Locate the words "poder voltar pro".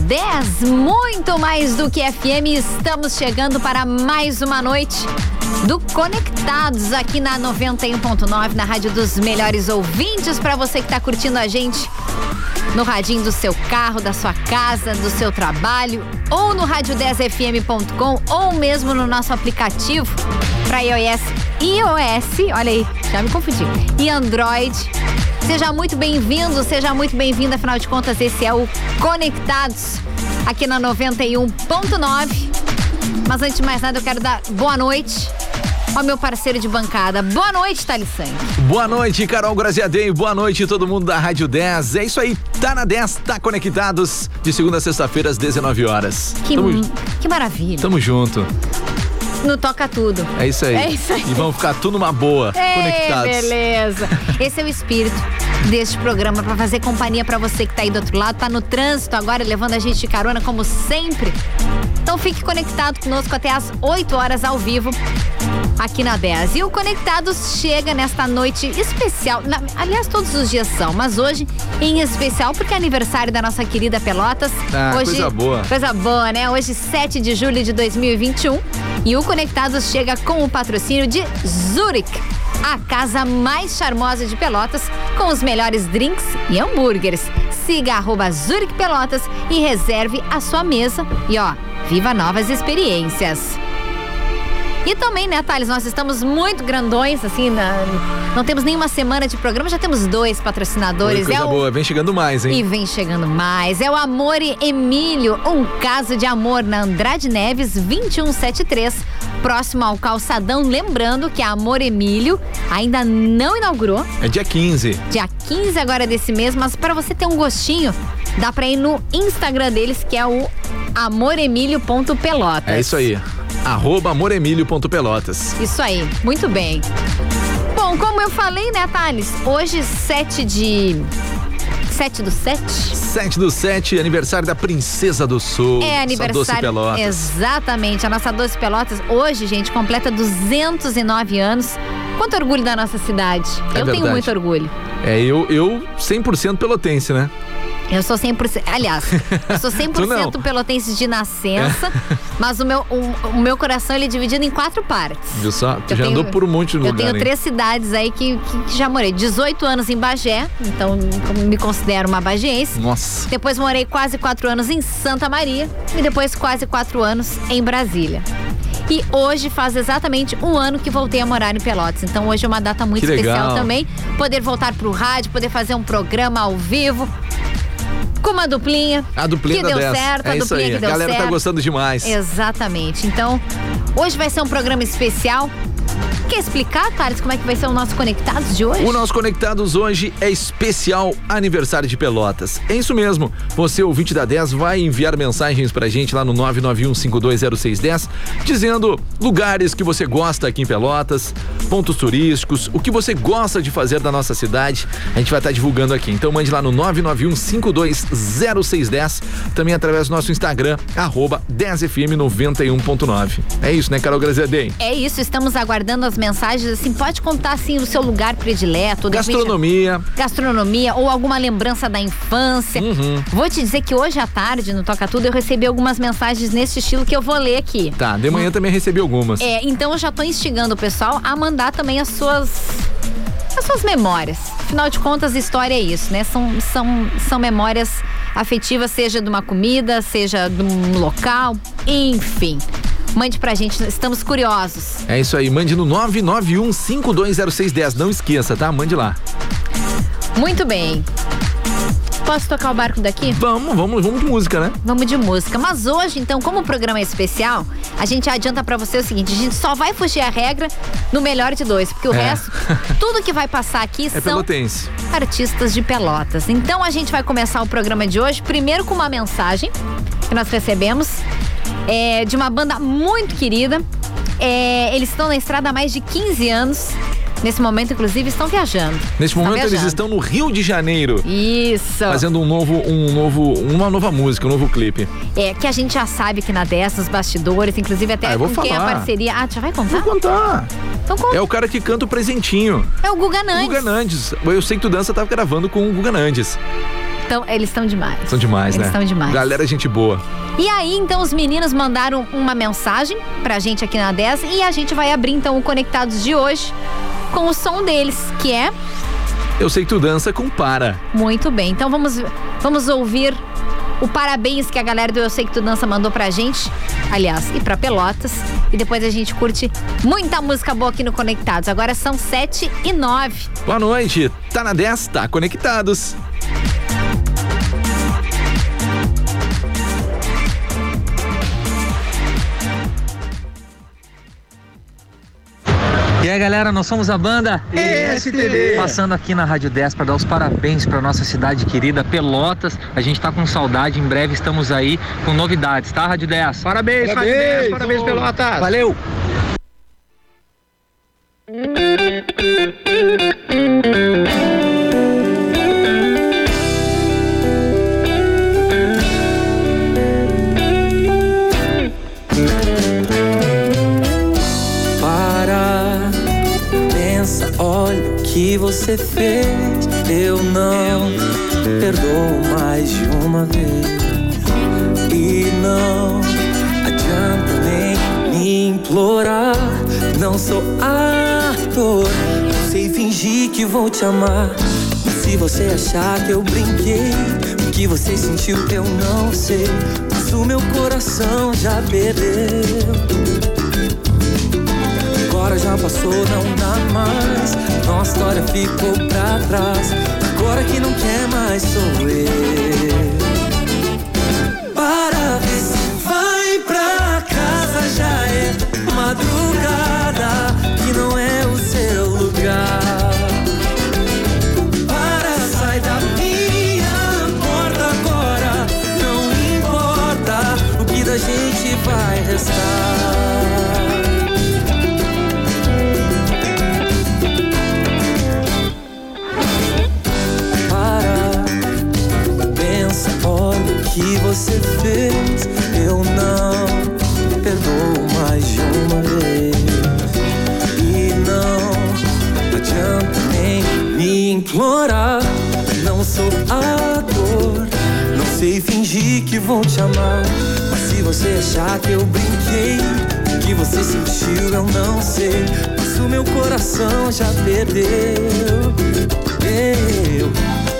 174.16-174.90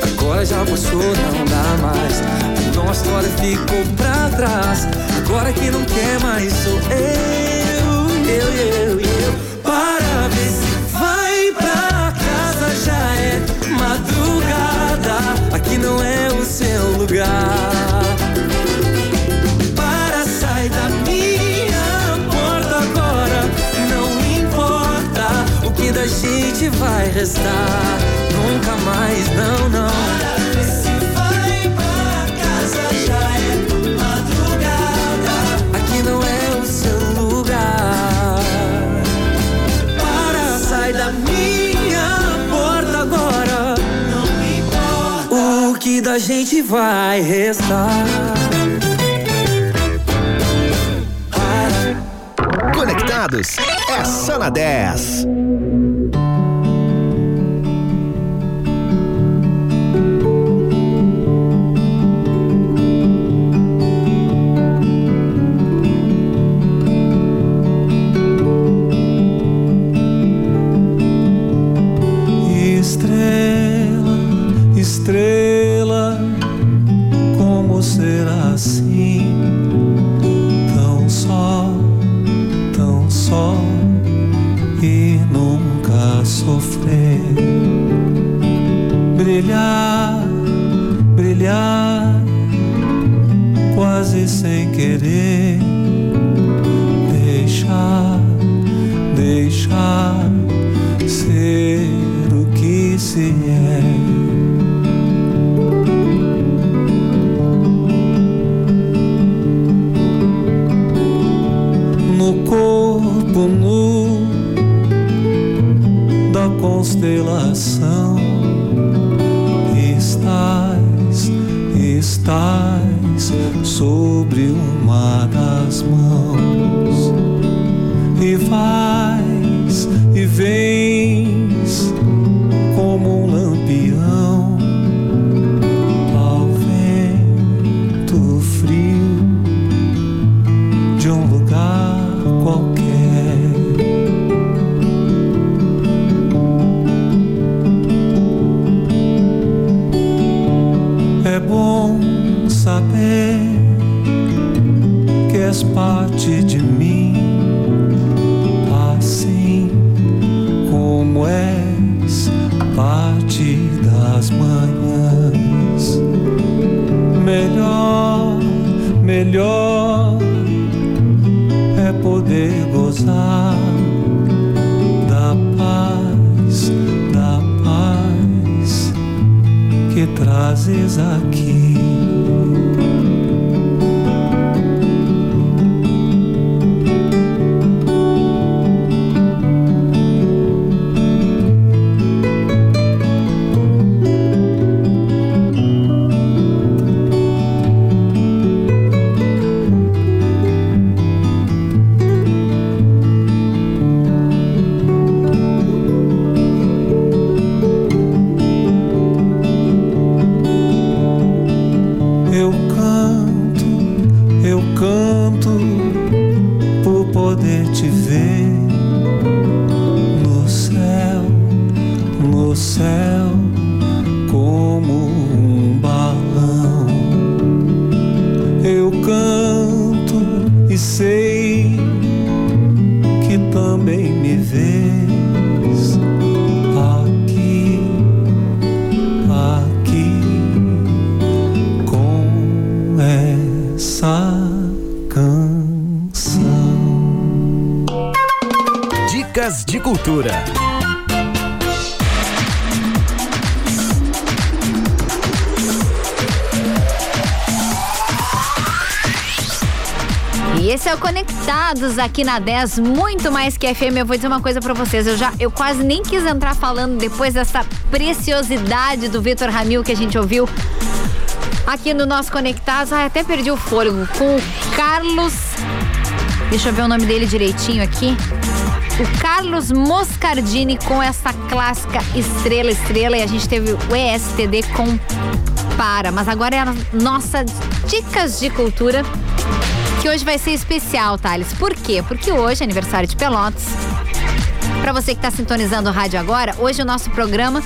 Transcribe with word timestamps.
agora 0.03 0.45
já 0.45 0.65
passou, 0.65 1.03
não 1.03 1.45
dá 1.45 1.83
mais 1.83 2.48
nossa 2.89 3.03
história 3.05 3.29
ficou 3.29 3.85
pra 3.97 4.31
trás. 4.35 4.89
Agora 5.19 5.53
que 5.53 5.71
não 5.71 5.85
quer 5.85 6.19
mais 6.21 6.51
sou 6.55 6.79
eu, 6.91 8.27
eu, 8.27 8.49
eu, 8.49 9.01
eu. 9.01 9.33
Para 9.63 10.29
ver 10.29 10.49
se 10.49 10.65
vai 10.93 11.53
pra 11.53 12.13
casa, 12.13 12.85
já 12.87 13.15
é 13.17 13.41
madrugada. 13.79 15.55
Aqui 15.55 15.77
não 15.77 16.03
é 16.03 16.29
o 16.29 16.43
seu 16.43 16.93
lugar. 16.93 18.03
Para 19.77 20.25
sair 20.25 20.71
da 20.71 20.89
minha 21.05 22.17
porta 22.33 22.77
agora. 22.79 23.43
Não 23.91 24.09
importa 24.41 25.67
o 25.67 25.71
que 25.73 25.93
da 25.93 26.07
gente 26.07 26.71
vai 26.79 27.11
restar. 27.11 27.99
Nunca 28.33 28.75
mais, 28.77 29.29
não, 29.37 29.69
não. 29.69 30.38
Que 45.99 46.03
da 46.03 46.17
gente 46.17 46.63
vai 46.63 47.21
restar. 47.21 48.05
Conectados 52.73 53.57
é 53.91 54.05
só 54.05 54.39
na 54.39 54.49
10. 54.49 55.38
sofrer, 86.39 87.21
brilhar, 89.17 90.25
brilhar, 91.17 92.15
quase 93.75 94.29
sem 94.29 94.71
querer. 94.71 95.18
Constelação 117.19 117.78
Aqui 261.99 262.23
na 262.23 262.39
10, 262.39 262.79
muito 262.79 263.33
mais 263.33 263.57
que 263.57 263.75
FM. 263.75 263.97
Eu 263.97 264.07
vou 264.07 264.15
dizer 264.15 264.29
uma 264.29 264.41
coisa 264.41 264.61
pra 264.61 264.73
vocês, 264.73 265.07
eu 265.07 265.17
já 265.17 265.33
eu 265.41 265.51
quase 265.51 265.83
nem 265.83 266.01
quis 266.03 266.25
entrar 266.25 266.55
falando 266.55 266.97
depois 266.97 267.35
dessa 267.35 267.65
preciosidade 267.91 269.09
do 269.09 269.21
Vitor 269.21 269.51
Ramil 269.51 269.83
que 269.83 269.91
a 269.91 269.97
gente 269.97 270.17
ouviu 270.17 270.49
aqui 271.67 271.93
no 271.93 272.07
nosso 272.07 272.31
Conectados. 272.31 272.93
Ai, 272.93 273.07
até 273.07 273.25
perdi 273.25 273.51
o 273.51 273.57
fôlego 273.57 274.07
com 274.17 274.37
o 274.37 274.43
Carlos. 274.77 275.35
Deixa 276.51 276.69
eu 276.69 276.73
ver 276.73 276.83
o 276.83 276.89
nome 276.89 277.05
dele 277.05 277.27
direitinho 277.27 277.83
aqui. 277.83 278.17
O 279.01 279.21
Carlos 279.21 279.73
Moscardini 279.73 280.79
com 280.79 281.03
essa 281.03 281.33
clássica 281.33 281.99
Estrela 282.15 282.71
Estrela 282.71 283.17
e 283.17 283.23
a 283.23 283.27
gente 283.27 283.49
teve 283.49 283.73
o 283.73 283.97
ESTD 283.97 284.63
com 284.75 284.99
Para. 285.77 286.13
Mas 286.13 286.29
agora 286.29 286.55
é 286.55 286.61
a 286.61 286.75
nossa 286.93 287.45
Dicas 287.87 288.39
de 288.39 288.51
Cultura 288.51 289.05
que 290.01 290.09
hoje 290.09 290.25
vai 290.25 290.39
ser 290.39 290.53
especial, 290.53 291.19
Thales. 291.19 291.53
Por 291.55 291.75
quê? 291.75 292.03
Porque 292.07 292.33
hoje 292.33 292.63
é 292.63 292.65
aniversário 292.65 293.09
de 293.09 293.17
Pelotas. 293.17 293.65
Para 294.81 294.93
você 294.93 295.13
que 295.13 295.19
está 295.19 295.31
sintonizando 295.31 295.91
o 295.91 295.93
rádio 295.93 296.19
agora, 296.21 296.55
hoje 296.59 296.81
o 296.83 296.85
nosso 296.85 297.11
programa 297.11 297.63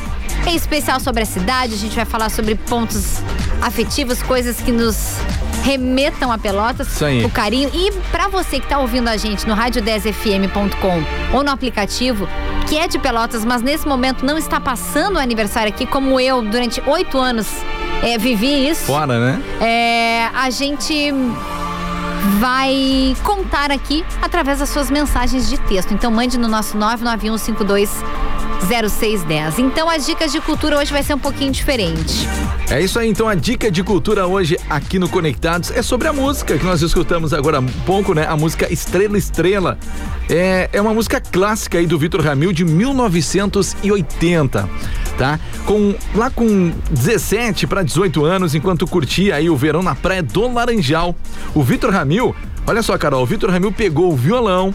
é 0.46 0.54
especial 0.54 0.98
sobre 0.98 1.22
a 1.22 1.26
cidade. 1.26 1.74
A 1.74 1.76
gente 1.76 1.94
vai 1.94 2.04
falar 2.04 2.30
sobre 2.30 2.54
pontos 2.54 3.18
afetivos, 3.60 4.22
coisas 4.22 4.60
que 4.60 4.72
nos 4.72 5.16
remetam 5.62 6.32
a 6.32 6.38
Pelotas, 6.38 6.88
Isso 6.88 7.04
aí. 7.04 7.24
o 7.24 7.30
carinho. 7.30 7.70
E 7.72 7.92
para 8.10 8.28
você 8.28 8.58
que 8.58 8.64
está 8.64 8.78
ouvindo 8.78 9.08
a 9.08 9.16
gente 9.16 9.46
no 9.46 9.54
rádio10fm.com 9.54 11.36
ou 11.36 11.44
no 11.44 11.50
aplicativo, 11.50 12.26
que 12.66 12.78
é 12.78 12.88
de 12.88 12.98
Pelotas, 12.98 13.44
mas 13.44 13.62
nesse 13.62 13.86
momento 13.86 14.24
não 14.24 14.38
está 14.38 14.58
passando 14.58 15.16
o 15.16 15.18
aniversário 15.18 15.72
aqui, 15.72 15.86
como 15.86 16.18
eu, 16.18 16.42
durante 16.42 16.82
oito 16.86 17.18
anos, 17.18 17.46
é, 18.02 18.16
vivi 18.18 18.68
isso. 18.68 18.86
Fora, 18.86 19.18
né? 19.20 19.42
É, 19.60 20.28
a 20.34 20.50
gente 20.50 21.12
vai 22.38 23.16
contar 23.22 23.70
aqui 23.70 24.04
através 24.20 24.60
das 24.60 24.68
suas 24.68 24.90
mensagens 24.90 25.48
de 25.48 25.58
texto. 25.58 25.92
Então 25.92 26.10
mande 26.10 26.38
no 26.38 26.48
nosso 26.48 26.76
991520610. 28.62 29.58
Então 29.58 29.88
as 29.88 30.06
dicas 30.06 30.32
de 30.32 30.40
cultura 30.40 30.78
hoje 30.78 30.92
vai 30.92 31.02
ser 31.02 31.14
um 31.14 31.18
pouquinho 31.18 31.52
diferente. 31.52 32.26
É 32.70 32.80
isso 32.80 32.98
aí, 32.98 33.08
então 33.08 33.28
a 33.28 33.34
dica 33.34 33.70
de 33.70 33.82
cultura 33.82 34.26
hoje 34.26 34.58
aqui 34.68 34.98
no 34.98 35.08
Conectados 35.08 35.70
é 35.70 35.82
sobre 35.82 36.08
a 36.08 36.12
música 36.12 36.56
que 36.56 36.64
nós 36.64 36.80
escutamos 36.80 37.32
agora 37.32 37.58
há 37.58 37.62
pouco, 37.84 38.14
né? 38.14 38.26
A 38.26 38.36
música 38.36 38.72
Estrela 38.72 39.18
Estrela. 39.18 39.78
É, 40.30 40.70
é 40.72 40.80
uma 40.80 40.94
música 40.94 41.20
clássica 41.20 41.78
aí 41.78 41.86
do 41.86 41.98
Vitor 41.98 42.22
Ramil 42.22 42.52
de 42.52 42.64
1980, 42.64 44.68
tá? 45.18 45.38
Com, 45.66 45.94
lá 46.14 46.30
com 46.30 46.72
17 46.90 47.66
para 47.66 47.82
18 47.82 48.24
anos, 48.24 48.54
enquanto 48.54 48.86
curtia 48.86 49.36
aí 49.36 49.50
o 49.50 49.56
verão 49.56 49.82
na 49.82 49.94
praia 49.94 50.22
do 50.22 50.52
Laranjal, 50.52 51.14
o 51.54 51.62
Vitor 51.62 51.90
Ramil, 51.90 52.34
olha 52.66 52.82
só, 52.82 52.96
Carol, 52.96 53.22
o 53.22 53.26
Vitor 53.26 53.50
Ramil 53.50 53.72
pegou 53.72 54.12
o 54.12 54.16
violão, 54.16 54.74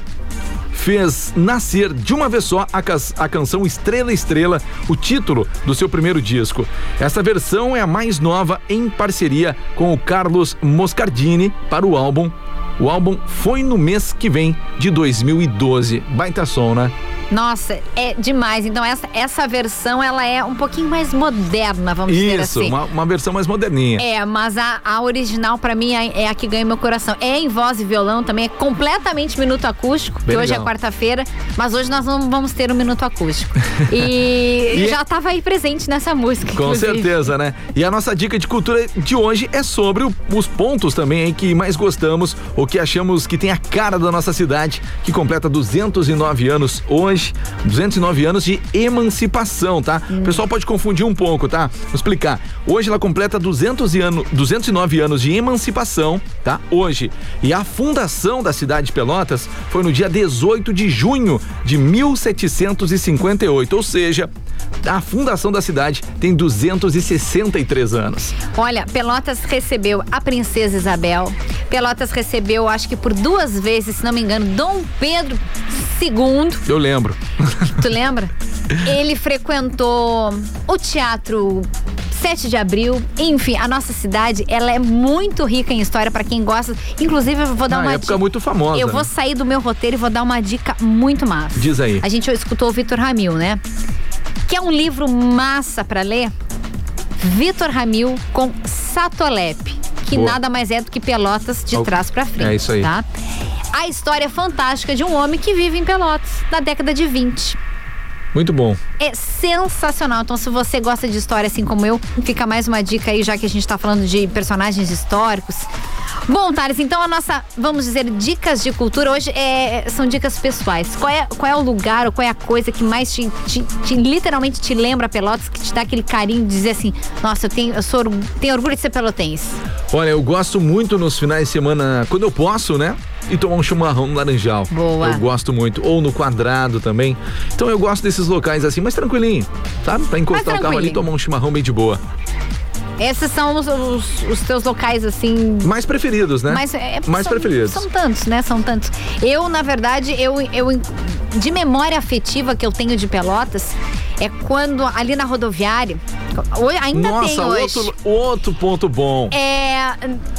fez 0.77 1.33
nascer 1.35 1.91
de 1.91 2.13
uma 2.13 2.29
vez 2.29 2.45
só 2.45 2.65
a, 2.71 3.27
canção 3.27 3.65
Estrela 3.65 4.13
Estrela, 4.13 4.61
o 4.87 4.95
título 4.95 5.47
do 5.65 5.75
seu 5.75 5.89
primeiro 5.89 6.21
disco. 6.21 6.65
Essa 6.99 7.21
versão 7.21 7.75
é 7.75 7.81
a 7.81 7.87
mais 7.87 8.19
nova 8.19 8.61
em 8.69 8.89
parceria 8.89 9.55
com 9.75 9.91
o 9.91 9.97
Carlos 9.97 10.55
Moscardini 10.61 11.53
para 11.69 11.85
o 11.85 11.97
álbum 11.97 12.31
O 12.79 12.89
álbum 12.89 13.17
foi 13.25 13.63
no 13.63 13.77
mês 13.77 14.13
que 14.13 14.29
vem 14.29 14.55
de 14.77 14.89
2012. 14.91 15.99
Baita 16.11 16.45
som, 16.45 16.73
né? 16.75 16.91
Nossa, 17.29 17.79
é 17.95 18.13
demais. 18.13 18.65
Então 18.65 18.85
essa, 18.85 19.09
essa 19.13 19.45
versão 19.47 20.01
ela 20.01 20.25
é 20.25 20.41
um 20.43 20.55
pouquinho 20.55 20.87
mais 20.87 21.13
moderna, 21.13 21.93
vamos 21.93 22.15
dizer 22.15 22.39
Isso, 22.39 22.59
assim. 22.61 22.69
uma, 22.69 22.85
uma 22.85 23.05
versão 23.05 23.33
mais 23.33 23.45
moderninha. 23.45 23.99
É, 24.01 24.23
mas 24.25 24.57
a, 24.57 24.79
a 24.85 25.01
original 25.01 25.57
pra 25.57 25.75
mim 25.75 25.93
é, 25.93 26.21
é 26.23 26.27
a 26.29 26.33
que 26.35 26.47
ganha 26.47 26.63
meu 26.63 26.77
coração. 26.77 27.15
É 27.19 27.37
em 27.37 27.49
voz 27.49 27.81
e 27.81 27.83
violão 27.83 28.23
também, 28.23 28.45
é 28.45 28.49
completamente 28.49 29.37
minuto 29.37 29.65
acústico, 29.65 30.19
Bem 30.23 30.35
que 30.37 30.41
hoje 30.41 30.51
legal. 30.51 30.65
é 30.65 30.69
quarta-feira, 30.69 31.23
mas 31.57 31.73
hoje 31.73 31.89
nós 31.89 32.05
não 32.05 32.29
vamos 32.29 32.53
ter 32.53 32.71
um 32.71 32.75
minuto 32.75 33.03
acústico. 33.03 33.53
E, 33.91 34.73
E- 34.85 34.87
já 34.89 35.03
tava 35.05 35.29
aí 35.29 35.41
presente 35.41 35.89
nessa 35.89 36.13
música. 36.15 36.47
Com 36.53 36.63
inclusive. 36.63 36.93
certeza, 36.93 37.37
né? 37.37 37.53
E 37.75 37.83
a 37.83 37.91
nossa 37.91 38.15
dica 38.15 38.37
de 38.39 38.47
cultura 38.47 38.85
de 38.95 39.15
hoje 39.15 39.49
é 39.51 39.63
sobre 39.63 40.03
o- 40.03 40.13
os 40.33 40.45
pontos 40.47 40.93
também 40.93 41.23
aí 41.23 41.33
que 41.33 41.53
mais 41.55 41.75
gostamos, 41.75 42.35
ou 42.55 42.65
que 42.67 42.77
achamos 42.77 43.25
que 43.25 43.37
tem 43.37 43.51
a 43.51 43.57
cara 43.57 43.97
da 43.97 44.11
nossa 44.11 44.33
cidade, 44.33 44.81
que 45.03 45.11
completa 45.11 45.49
209 45.49 46.49
anos 46.49 46.83
hoje, 46.87 47.33
209 47.65 48.25
anos 48.25 48.43
de 48.43 48.59
emancipação, 48.73 49.81
tá? 49.81 50.01
O 50.09 50.21
pessoal 50.21 50.47
pode 50.47 50.65
confundir 50.65 51.05
um 51.05 51.15
pouco, 51.15 51.47
tá? 51.47 51.67
Vou 51.67 51.95
explicar. 51.95 52.39
Hoje 52.65 52.89
ela 52.89 52.99
completa 52.99 53.39
200 53.39 53.95
e 53.95 54.01
ano, 54.01 54.25
209 54.31 54.99
anos 54.99 55.21
de 55.21 55.31
emancipação, 55.31 56.21
tá? 56.43 56.59
Hoje. 56.69 57.09
E 57.41 57.53
a 57.53 57.63
fundação 57.63 58.43
da 58.43 58.51
cidade 58.51 58.87
de 58.87 58.93
Pelotas 58.93 59.47
foi 59.69 59.83
no 59.83 59.91
dia 59.91 60.09
18 60.09 60.73
de 60.73 60.89
junho 60.89 61.39
de 61.63 61.77
1758, 61.77 63.75
ou 63.75 63.83
seja, 63.83 64.29
a 64.85 65.01
fundação 65.01 65.51
da 65.51 65.61
cidade 65.61 66.01
tem 66.19 66.33
263 66.33 67.93
anos. 67.93 68.33
Olha, 68.57 68.85
Pelotas 68.85 69.43
recebeu 69.43 70.03
a 70.11 70.21
princesa 70.21 70.77
Isabel. 70.77 71.31
Pelotas 71.69 72.11
recebeu, 72.11 72.67
acho 72.67 72.87
que 72.87 72.95
por 72.95 73.13
duas 73.13 73.59
vezes, 73.59 73.97
se 73.97 74.03
não 74.03 74.11
me 74.11 74.21
engano, 74.21 74.45
Dom 74.55 74.83
Pedro 74.99 75.37
II. 76.01 76.57
Eu 76.67 76.77
lembro. 76.77 77.15
Tu 77.81 77.89
lembra? 77.89 78.29
Ele 78.87 79.15
frequentou 79.15 80.33
o 80.67 80.77
teatro 80.77 81.61
7 82.21 82.49
de 82.49 82.57
abril. 82.57 83.01
Enfim, 83.17 83.55
a 83.57 83.67
nossa 83.67 83.93
cidade, 83.93 84.43
ela 84.47 84.71
é 84.71 84.79
muito 84.79 85.45
rica 85.45 85.73
em 85.73 85.79
história 85.79 86.11
pra 86.11 86.23
quem 86.23 86.43
gosta. 86.43 86.75
Inclusive, 86.99 87.41
eu 87.43 87.55
vou 87.55 87.67
dar 87.67 87.77
Na 87.77 87.83
uma 87.83 87.93
época 87.93 88.07
dica. 88.07 88.17
muito 88.17 88.39
famosa. 88.39 88.79
Eu 88.79 88.87
vou 88.87 89.01
né? 89.01 89.03
sair 89.05 89.35
do 89.35 89.45
meu 89.45 89.59
roteiro 89.59 89.95
e 89.95 89.99
vou 89.99 90.09
dar 90.09 90.23
uma 90.23 90.41
dica 90.41 90.75
muito 90.81 91.27
massa. 91.27 91.59
Diz 91.59 91.79
aí. 91.79 91.99
A 92.03 92.09
gente 92.09 92.29
escutou 92.31 92.69
o 92.69 92.71
Vitor 92.71 92.99
Ramil, 92.99 93.33
né? 93.33 93.59
Quer 94.47 94.61
um 94.61 94.71
livro 94.71 95.09
massa 95.09 95.83
pra 95.83 96.01
ler? 96.01 96.31
Vitor 97.17 97.69
Ramil 97.69 98.15
com 98.31 98.51
Satolep, 98.63 99.57
que 100.07 100.15
Boa. 100.15 100.31
nada 100.31 100.49
mais 100.49 100.71
é 100.71 100.81
do 100.81 100.91
que 100.91 100.99
Pelotas 100.99 101.63
de 101.63 101.81
trás 101.83 102.11
pra 102.11 102.25
frente. 102.25 102.49
É 102.49 102.55
isso 102.55 102.71
aí. 102.71 102.81
Tá? 102.81 103.03
A 103.73 103.87
história 103.87 104.29
fantástica 104.29 104.95
de 104.95 105.03
um 105.03 105.13
homem 105.13 105.39
que 105.39 105.53
vive 105.53 105.77
em 105.77 105.83
Pelotas, 105.83 106.29
na 106.51 106.59
década 106.59 106.93
de 106.93 107.05
20. 107.05 107.57
Muito 108.37 108.53
bom. 108.53 108.75
É 108.99 109.15
sensacional. 109.15 110.21
Então, 110.21 110.37
se 110.37 110.47
você 110.47 110.79
gosta 110.79 111.07
de 111.07 111.17
história 111.17 111.47
assim 111.47 111.65
como 111.65 111.83
eu, 111.87 111.99
fica 112.21 112.45
mais 112.45 112.67
uma 112.67 112.83
dica 112.83 113.09
aí, 113.09 113.23
já 113.23 113.35
que 113.35 113.47
a 113.47 113.49
gente 113.49 113.67
tá 113.67 113.79
falando 113.79 114.05
de 114.05 114.27
personagens 114.27 114.91
históricos. 114.91 115.55
Bom, 116.29 116.53
Thales, 116.53 116.77
então 116.77 117.01
a 117.01 117.07
nossa, 117.07 117.43
vamos 117.57 117.85
dizer, 117.85 118.03
dicas 118.11 118.61
de 118.61 118.71
cultura 118.71 119.11
hoje 119.11 119.31
é, 119.31 119.89
são 119.89 120.05
dicas 120.05 120.37
pessoais. 120.37 120.95
Qual 120.95 121.09
é, 121.09 121.25
qual 121.35 121.51
é 121.51 121.55
o 121.55 121.61
lugar 121.61 122.05
ou 122.05 122.11
qual 122.11 122.27
é 122.27 122.29
a 122.29 122.35
coisa 122.35 122.71
que 122.71 122.83
mais 122.83 123.11
te, 123.11 123.27
te- 123.47 123.63
te- 123.63 123.95
literalmente 123.95 124.61
te 124.61 124.75
lembra 124.75 125.09
Pelotas, 125.09 125.49
que 125.49 125.59
te 125.59 125.73
dá 125.73 125.81
aquele 125.81 126.03
carinho 126.03 126.45
de 126.45 126.53
dizer 126.53 126.71
assim, 126.71 126.93
nossa, 127.23 127.47
eu 127.47 127.49
tenho, 127.49 127.73
eu 127.73 127.81
sou, 127.81 128.03
tenho 128.39 128.53
orgulho 128.53 128.75
de 128.75 128.81
ser 128.81 128.91
pelotense. 128.91 129.47
Olha, 129.91 130.09
eu 130.09 130.21
gosto 130.21 130.61
muito 130.61 130.95
nos 130.99 131.17
finais 131.17 131.47
de 131.47 131.51
semana, 131.53 132.05
quando 132.07 132.21
eu 132.21 132.31
posso, 132.31 132.77
né? 132.77 132.95
E 133.29 133.37
tomar 133.37 133.55
um 133.55 133.63
chimarrão 133.63 134.07
no 134.07 134.15
Laranjal. 134.15 134.65
Boa. 134.71 135.09
Eu 135.09 135.19
gosto 135.19 135.51
muito. 135.51 135.83
Ou 135.85 136.01
no 136.01 136.11
quadrado 136.13 136.79
também. 136.79 137.17
Então 137.53 137.69
eu 137.69 137.77
gosto 137.77 138.03
desses 138.03 138.27
locais 138.27 138.63
assim, 138.63 138.79
mais 138.81 138.95
tranquilinho, 138.95 139.45
sabe? 139.83 140.05
Pra 140.05 140.17
encostar 140.17 140.55
o 140.55 140.61
carro 140.61 140.77
ali 140.77 140.87
e 140.87 140.93
tomar 140.93 141.11
um 141.11 141.17
chimarrão 141.17 141.51
bem 141.51 141.61
de 141.61 141.71
boa. 141.71 141.99
Esses 142.99 143.31
são 143.31 143.55
os, 143.55 143.67
os- 143.67 144.23
os 144.29 144.39
teus 144.41 144.63
locais, 144.63 145.05
assim, 145.05 145.57
Mais 145.63 145.85
preferidos, 145.85 146.41
né? 146.43 146.51
Mas 146.51 146.73
é, 146.73 146.99
mais 147.05 147.23
são, 147.23 147.31
preferidos. 147.31 147.71
São 147.71 147.89
tantos, 147.89 148.25
né? 148.25 148.41
São 148.41 148.61
tantos. 148.61 148.91
Eu, 149.21 149.47
na 149.49 149.61
verdade, 149.61 150.15
eu, 150.19 150.41
eu 150.53 150.67
de 151.35 151.51
memória 151.51 151.97
afetiva 151.97 152.55
que 152.55 152.65
eu 152.65 152.71
tenho 152.71 152.95
de 152.97 153.07
Pelotas 153.07 153.71
é 154.19 154.29
quando 154.47 154.83
ali 154.95 155.15
na 155.15 155.25
rodoviária, 155.25 155.95
ainda 156.81 157.09
tem 157.09 157.11
Nossa, 157.37 157.45
hoje. 157.45 157.61
outro, 157.77 157.95
outro 158.03 158.53
ponto 158.53 158.89
bom. 158.89 159.29
É 159.31 159.77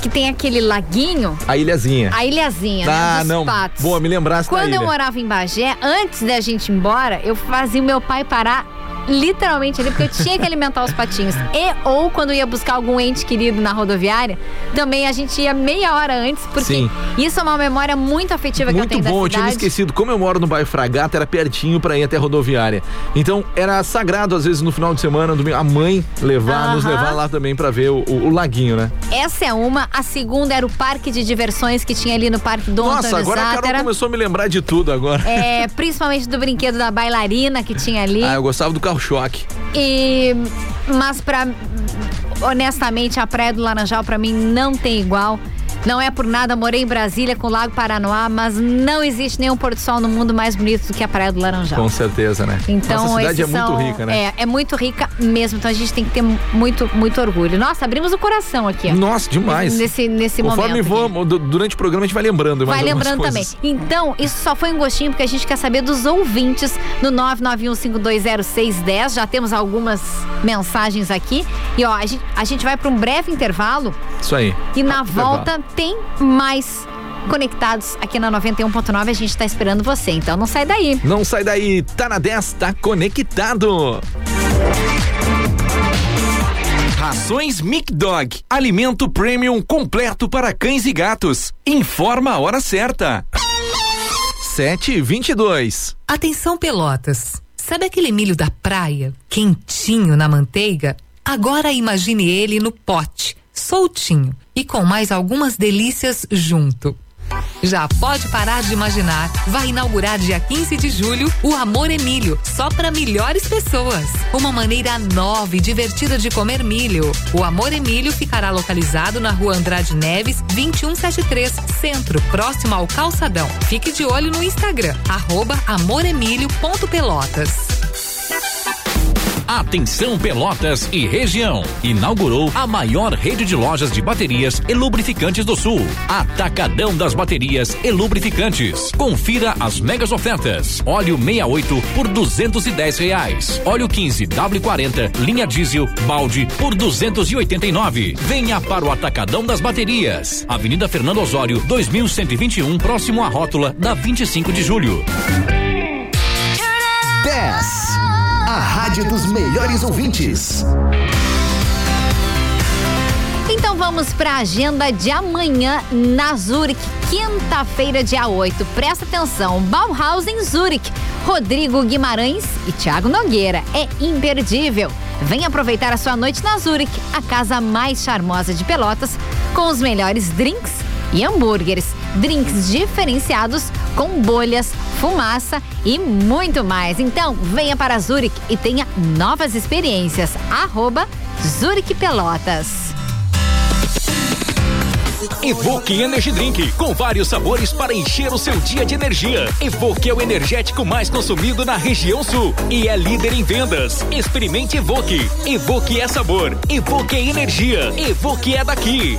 que 0.02 0.08
tem 0.08 0.28
aquele 0.28 0.60
laguinho, 0.60 1.38
A 1.46 1.56
ilhazinha. 1.56 2.10
a 2.14 2.24
ilhazinha, 2.24 2.86
ah, 2.88 3.14
né? 3.14 3.18
Dos 3.20 3.28
não. 3.28 3.44
patos. 3.44 3.82
Boa, 3.82 3.98
me 4.00 4.08
lembrasse 4.08 4.48
Quando 4.48 4.72
eu 4.74 4.82
morava 4.82 5.18
em 5.18 5.26
Bagé, 5.26 5.76
antes 5.82 6.22
da 6.22 6.40
gente 6.40 6.70
ir 6.70 6.74
embora, 6.74 7.20
eu 7.24 7.34
fazia 7.34 7.80
o 7.80 7.84
meu 7.84 8.00
pai 8.00 8.24
parar 8.24 8.66
literalmente 9.08 9.80
ali, 9.80 9.90
porque 9.90 10.04
eu 10.04 10.08
tinha 10.24 10.38
que 10.38 10.44
alimentar 10.44 10.84
os 10.84 10.92
patinhos. 10.92 11.34
E 11.54 11.74
ou 11.88 12.10
quando 12.10 12.32
ia 12.32 12.46
buscar 12.46 12.74
algum 12.74 13.00
ente 13.00 13.24
querido 13.24 13.60
na 13.60 13.72
rodoviária, 13.72 14.38
também 14.74 15.06
a 15.06 15.12
gente 15.12 15.40
ia 15.40 15.52
meia 15.54 15.94
hora 15.94 16.14
antes, 16.14 16.44
porque 16.44 16.60
Sim. 16.64 16.90
isso 17.16 17.40
é 17.40 17.42
uma 17.42 17.56
memória 17.58 17.96
muito 17.96 18.32
afetiva 18.32 18.70
que 18.70 18.76
eu 18.76 18.80
Muito 18.80 18.90
tenho 18.90 19.02
bom, 19.02 19.20
da 19.20 19.24
eu 19.24 19.28
tinha 19.28 19.42
me 19.42 19.50
cidade. 19.50 19.66
esquecido. 19.66 19.92
Como 19.92 20.10
eu 20.10 20.18
moro 20.18 20.38
no 20.38 20.46
bairro 20.46 20.66
Fragata, 20.66 21.16
era 21.16 21.26
pertinho 21.26 21.80
pra 21.80 21.96
ir 21.98 22.04
até 22.04 22.16
a 22.16 22.20
rodoviária. 22.20 22.82
Então, 23.14 23.44
era 23.56 23.82
sagrado, 23.82 24.34
às 24.36 24.44
vezes, 24.44 24.60
no 24.62 24.70
final 24.70 24.94
de 24.94 25.00
semana, 25.00 25.34
a 25.56 25.64
mãe 25.64 26.04
levar, 26.22 26.74
nos 26.74 26.84
levar 26.84 27.12
lá 27.12 27.28
também 27.28 27.54
pra 27.56 27.70
ver 27.70 27.90
o, 27.90 28.04
o- 28.08 28.26
o 28.26 28.30
laguinho, 28.30 28.76
né? 28.76 28.90
Essa 29.10 29.46
é 29.46 29.52
uma. 29.52 29.88
A 29.92 30.02
segunda 30.02 30.54
era 30.54 30.66
o 30.66 30.70
parque 30.70 31.10
de 31.10 31.24
diversões 31.24 31.84
que 31.84 31.94
tinha 31.94 32.14
ali 32.14 32.28
no 32.30 32.38
Parque 32.38 32.70
Dom 32.70 32.86
Nossa, 32.86 33.08
Antônio 33.08 33.18
agora 33.24 33.40
a 33.40 33.44
Carol 33.44 33.56
Zátera. 33.62 33.78
começou 33.80 34.06
a 34.06 34.10
me 34.10 34.16
lembrar 34.16 34.48
de 34.48 34.60
tudo 34.60 34.92
agora. 34.92 35.22
É, 35.28 35.66
principalmente 35.68 36.28
do 36.28 36.38
brinquedo 36.38 36.76
da 36.78 36.90
bailarina 36.90 37.62
que 37.62 37.74
tinha 37.74 38.02
ali. 38.02 38.22
Ah, 38.22 38.34
eu 38.34 38.42
gostava 38.42 38.72
do 38.72 38.80
carro-choque. 38.98 39.46
E 39.74 40.34
mas 40.88 41.20
pra 41.20 41.46
honestamente 42.42 43.18
a 43.20 43.26
Praia 43.26 43.52
do 43.52 43.62
Laranjal 43.62 44.02
pra 44.04 44.18
mim 44.18 44.32
não 44.32 44.72
tem 44.72 45.00
igual. 45.00 45.38
Não 45.86 46.00
é 46.00 46.10
por 46.10 46.26
nada, 46.26 46.54
morei 46.56 46.82
em 46.82 46.86
Brasília 46.86 47.36
com 47.36 47.46
o 47.46 47.50
Lago 47.50 47.72
Paranoá, 47.72 48.28
mas 48.28 48.56
não 48.56 49.02
existe 49.02 49.40
nenhum 49.40 49.56
pôr 49.56 49.74
do 49.74 49.80
sol 49.80 50.00
no 50.00 50.08
mundo 50.08 50.34
mais 50.34 50.54
bonito 50.56 50.88
do 50.88 50.94
que 50.94 51.02
a 51.02 51.08
Praia 51.08 51.32
do 51.32 51.40
Laranjal. 51.40 51.80
Com 51.80 51.88
certeza, 51.88 52.44
né? 52.44 52.58
Então, 52.68 53.04
Nossa 53.04 53.16
cidade 53.18 53.42
é 53.42 53.46
muito 53.46 53.66
são- 53.66 53.76
rica, 53.76 54.06
né? 54.06 54.32
É, 54.36 54.42
é 54.42 54.46
muito 54.46 54.76
rica 54.76 55.08
mesmo. 55.18 55.58
Então 55.58 55.70
a 55.70 55.74
gente 55.74 55.92
tem 55.92 56.04
que 56.04 56.10
ter 56.10 56.22
muito, 56.52 56.90
muito 56.94 57.20
orgulho. 57.20 57.58
Nossa, 57.58 57.84
abrimos 57.84 58.12
o 58.12 58.18
coração 58.18 58.66
aqui, 58.68 58.88
ó. 58.90 58.94
Nossa, 58.94 59.30
demais. 59.30 59.76
Nesse, 59.78 60.08
nesse 60.08 60.42
Conforme 60.42 60.82
momento. 60.82 60.88
vamos, 60.88 61.26
du- 61.26 61.38
durante 61.38 61.74
o 61.74 61.78
programa 61.78 62.04
a 62.04 62.06
gente 62.06 62.14
vai 62.14 62.22
lembrando 62.22 62.66
Vai 62.66 62.82
lembrando 62.82 63.22
também. 63.22 63.46
Então, 63.62 64.14
isso 64.18 64.36
só 64.42 64.54
foi 64.56 64.72
um 64.72 64.78
gostinho 64.78 65.10
porque 65.12 65.22
a 65.22 65.26
gente 65.28 65.46
quer 65.46 65.56
saber 65.56 65.82
dos 65.82 66.04
ouvintes 66.04 66.78
no 67.00 67.10
991520610. 67.12 69.14
Já 69.14 69.26
temos 69.26 69.52
algumas 69.52 70.00
mensagens 70.42 71.10
aqui. 71.10 71.46
E 71.76 71.84
ó, 71.84 71.92
a 71.92 72.06
gente, 72.06 72.22
a 72.36 72.44
gente 72.44 72.64
vai 72.64 72.76
para 72.76 72.88
um 72.88 72.96
breve 72.96 73.30
intervalo 73.32 73.94
Isso 74.20 74.34
aí. 74.34 74.54
e 74.76 74.82
na 74.82 75.02
volta 75.02 75.60
tem 75.74 75.96
mais 76.20 76.86
conectados 77.28 77.96
aqui 78.00 78.18
na 78.18 78.30
91.9. 78.30 79.08
A 79.08 79.12
gente 79.12 79.36
tá 79.36 79.44
esperando 79.44 79.82
você, 79.82 80.12
então 80.12 80.36
não 80.36 80.46
sai 80.46 80.66
daí. 80.66 81.00
Não 81.04 81.24
sai 81.24 81.44
daí, 81.44 81.82
tá 81.82 82.08
na 82.08 82.18
10, 82.18 82.52
tá 82.54 82.72
conectado. 82.72 84.00
Rações 86.96 87.60
Mic 87.60 87.92
Dog, 87.92 88.40
alimento 88.50 89.08
premium 89.08 89.62
completo 89.62 90.28
para 90.28 90.52
cães 90.52 90.84
e 90.84 90.92
gatos. 90.92 91.52
Informa 91.66 92.32
a 92.32 92.38
hora 92.38 92.60
certa. 92.60 93.24
7 94.42 94.92
e 94.92 95.00
22. 95.00 95.96
Atenção 96.06 96.58
Pelotas. 96.58 97.40
Sabe 97.56 97.86
aquele 97.86 98.10
milho 98.10 98.34
da 98.34 98.50
praia, 98.50 99.12
quentinho 99.28 100.16
na 100.16 100.28
manteiga? 100.28 100.96
Agora 101.24 101.70
imagine 101.70 102.28
ele 102.28 102.58
no 102.58 102.72
pote, 102.72 103.36
soltinho 103.52 104.34
e 104.58 104.64
com 104.64 104.84
mais 104.84 105.12
algumas 105.12 105.56
delícias 105.56 106.26
junto. 106.32 106.96
Já 107.62 107.86
pode 108.00 108.26
parar 108.28 108.62
de 108.62 108.72
imaginar. 108.72 109.30
Vai 109.46 109.68
inaugurar 109.68 110.18
dia 110.18 110.40
15 110.40 110.76
de 110.76 110.90
julho 110.90 111.32
o 111.44 111.54
Amor 111.54 111.90
Emílio, 111.90 112.38
só 112.42 112.68
para 112.68 112.90
melhores 112.90 113.46
pessoas. 113.46 114.06
Uma 114.32 114.50
maneira 114.50 114.98
nova 114.98 115.56
e 115.56 115.60
divertida 115.60 116.18
de 116.18 116.28
comer 116.30 116.64
milho. 116.64 117.12
O 117.32 117.44
Amor 117.44 117.72
Emílio 117.72 118.12
ficará 118.12 118.50
localizado 118.50 119.20
na 119.20 119.30
rua 119.30 119.54
Andrade 119.54 119.94
Neves, 119.94 120.40
2173, 120.54 121.52
Centro, 121.80 122.20
próximo 122.22 122.74
ao 122.74 122.86
Calçadão. 122.86 123.48
Fique 123.68 123.92
de 123.92 124.04
olho 124.04 124.32
no 124.32 124.42
Instagram, 124.42 124.96
arroba. 125.08 125.56
Atenção 129.48 130.18
Pelotas 130.18 130.90
e 130.92 131.06
região. 131.06 131.64
Inaugurou 131.82 132.52
a 132.54 132.66
maior 132.66 133.14
rede 133.14 133.46
de 133.46 133.56
lojas 133.56 133.90
de 133.90 134.02
baterias 134.02 134.60
e 134.68 134.74
lubrificantes 134.74 135.42
do 135.42 135.56
Sul. 135.56 135.80
Atacadão 136.06 136.94
das 136.94 137.14
baterias 137.14 137.74
e 137.82 137.90
lubrificantes. 137.90 138.92
Confira 138.92 139.54
as 139.58 139.80
megas 139.80 140.12
ofertas. 140.12 140.82
Óleo 140.84 141.16
68 141.16 141.82
por 141.94 142.06
210 142.08 142.98
reais. 142.98 143.62
Óleo 143.64 143.88
15 143.88 144.26
W40 144.26 145.16
linha 145.20 145.46
diesel 145.46 145.88
balde 146.06 146.46
por 146.58 146.74
289. 146.74 148.16
Venha 148.18 148.60
para 148.60 148.84
o 148.84 148.92
Atacadão 148.92 149.42
das 149.46 149.62
baterias. 149.62 150.44
Avenida 150.46 150.86
Fernando 150.88 151.22
Osório 151.22 151.58
2121 151.66 152.76
próximo 152.76 153.24
à 153.24 153.28
rótula 153.28 153.74
da 153.78 153.94
25 153.94 154.52
de 154.52 154.62
julho. 154.62 155.02
Dos 159.06 159.26
melhores 159.26 159.84
ouvintes. 159.84 160.64
Então 163.48 163.76
vamos 163.76 164.12
para 164.12 164.32
a 164.32 164.36
agenda 164.38 164.90
de 164.90 165.10
amanhã 165.10 165.82
na 165.92 166.34
Zurich, 166.34 166.80
quinta-feira, 167.08 168.02
dia 168.02 168.26
8. 168.26 168.64
Presta 168.74 169.04
atenção, 169.04 169.60
Bauhaus 169.62 170.26
em 170.26 170.42
Zurich. 170.42 170.92
Rodrigo 171.24 171.82
Guimarães 171.84 172.44
e 172.66 172.72
Thiago 172.72 173.08
Nogueira. 173.08 173.62
É 173.72 173.88
imperdível. 174.04 174.90
Vem 175.22 175.44
aproveitar 175.44 175.92
a 175.92 175.96
sua 175.96 176.16
noite 176.16 176.42
na 176.42 176.58
Zurich, 176.58 176.90
a 177.12 177.22
casa 177.22 177.60
mais 177.60 178.02
charmosa 178.02 178.52
de 178.52 178.64
Pelotas, 178.64 179.16
com 179.54 179.68
os 179.68 179.80
melhores 179.80 180.28
drinks 180.30 180.72
e 181.12 181.24
hambúrgueres. 181.24 181.86
Drinks 182.16 182.68
diferenciados 182.68 183.70
com 183.94 184.20
bolhas, 184.20 184.72
fumaça 185.00 185.62
e 185.84 185.98
muito 185.98 186.62
mais. 186.62 187.00
Então, 187.00 187.34
venha 187.34 187.76
para 187.76 187.98
Zurich 187.98 188.34
e 188.48 188.56
tenha 188.56 188.86
novas 189.16 189.54
experiências. 189.54 190.30
Arroba 190.50 191.08
Zurich 191.42 191.94
Pelotas. 191.94 192.88
Evoque 195.42 196.02
Energy 196.02 196.32
Drink, 196.32 196.72
com 196.72 196.92
vários 196.92 197.28
sabores 197.28 197.72
para 197.72 197.94
encher 197.94 198.32
o 198.32 198.38
seu 198.38 198.56
dia 198.60 198.84
de 198.84 198.94
energia. 198.94 199.48
Evoque 199.60 200.10
é 200.10 200.14
o 200.14 200.20
energético 200.20 200.84
mais 200.84 201.08
consumido 201.08 201.64
na 201.64 201.76
região 201.76 202.22
sul 202.22 202.54
e 202.68 202.88
é 202.88 202.96
líder 202.96 203.32
em 203.32 203.42
vendas. 203.42 204.04
Experimente 204.10 204.76
Evoque. 204.76 205.28
Evoque 205.46 206.00
é 206.00 206.08
sabor, 206.08 206.58
Evoque 206.68 207.16
é 207.16 207.24
energia, 207.24 207.92
Evoque 207.96 208.54
é 208.54 208.64
daqui. 208.64 209.18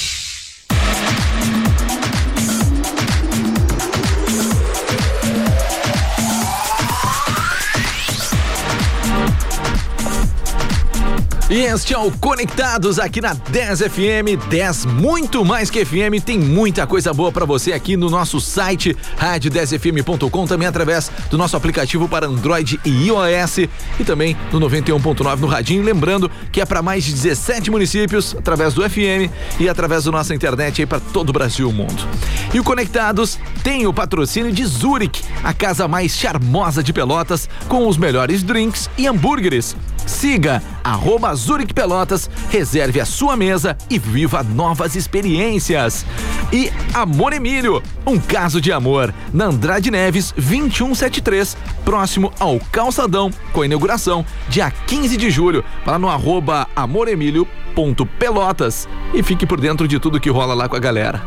E 11.51 11.63
este 11.65 11.93
é 11.93 11.97
o 11.97 12.09
Conectados 12.09 12.97
aqui 12.97 13.19
na 13.19 13.33
10 13.33 13.81
FM, 13.81 14.47
10 14.49 14.85
muito 14.85 15.43
mais 15.43 15.69
que 15.69 15.83
FM, 15.83 16.23
tem 16.25 16.39
muita 16.39 16.87
coisa 16.87 17.13
boa 17.13 17.29
para 17.29 17.43
você 17.43 17.73
aqui 17.73 17.97
no 17.97 18.09
nosso 18.09 18.39
site 18.39 18.95
rádio10fm.com, 19.19 20.47
também 20.47 20.65
através 20.65 21.11
do 21.29 21.37
nosso 21.37 21.57
aplicativo 21.57 22.07
para 22.07 22.25
Android 22.25 22.79
e 22.85 23.07
iOS 23.07 23.57
e 23.99 24.03
também 24.05 24.37
no 24.49 24.61
91.9 24.61 25.39
no 25.39 25.47
radinho, 25.47 25.83
lembrando 25.83 26.31
que 26.53 26.61
é 26.61 26.65
para 26.65 26.81
mais 26.81 27.03
de 27.03 27.11
17 27.11 27.69
municípios 27.69 28.33
através 28.33 28.73
do 28.73 28.89
FM 28.89 29.29
e 29.59 29.67
através 29.67 30.05
da 30.05 30.11
nossa 30.11 30.33
internet 30.33 30.81
aí 30.81 30.85
para 30.85 31.01
todo 31.01 31.31
o 31.31 31.33
Brasil 31.33 31.67
e 31.67 31.69
o 31.69 31.73
mundo. 31.73 32.07
E 32.53 32.61
o 32.61 32.63
Conectados 32.63 33.37
tem 33.61 33.85
o 33.85 33.93
patrocínio 33.93 34.53
de 34.53 34.65
Zurich, 34.65 35.21
a 35.43 35.53
casa 35.53 35.85
mais 35.85 36.15
charmosa 36.15 36.81
de 36.81 36.93
Pelotas, 36.93 37.49
com 37.67 37.89
os 37.89 37.97
melhores 37.97 38.41
drinks 38.41 38.89
e 38.97 39.05
hambúrgueres. 39.05 39.75
Siga 40.05 40.61
arroba 40.83 41.33
Zurich 41.35 41.73
Pelotas, 41.73 42.29
reserve 42.49 42.99
a 42.99 43.05
sua 43.05 43.37
mesa 43.37 43.77
e 43.89 43.97
viva 43.97 44.43
novas 44.43 44.95
experiências. 44.95 46.05
E 46.51 46.71
Amor 46.93 47.31
Emílio, 47.33 47.81
um 48.05 48.19
caso 48.19 48.59
de 48.59 48.69
amor, 48.71 49.13
na 49.33 49.45
Andrade 49.45 49.89
Neves 49.89 50.33
2173, 50.33 51.55
próximo 51.85 52.33
ao 52.39 52.59
Calçadão, 52.71 53.31
com 53.53 53.63
inauguração 53.63 54.25
dia 54.49 54.69
15 54.71 55.15
de 55.17 55.29
julho, 55.29 55.63
lá 55.85 55.97
no 55.97 56.09
arroba 56.09 56.67
amoremílio.pelotas 56.75 58.89
e 59.13 59.23
fique 59.23 59.45
por 59.45 59.61
dentro 59.61 59.87
de 59.87 59.99
tudo 59.99 60.19
que 60.19 60.29
rola 60.29 60.53
lá 60.53 60.67
com 60.67 60.75
a 60.75 60.79
galera. 60.79 61.21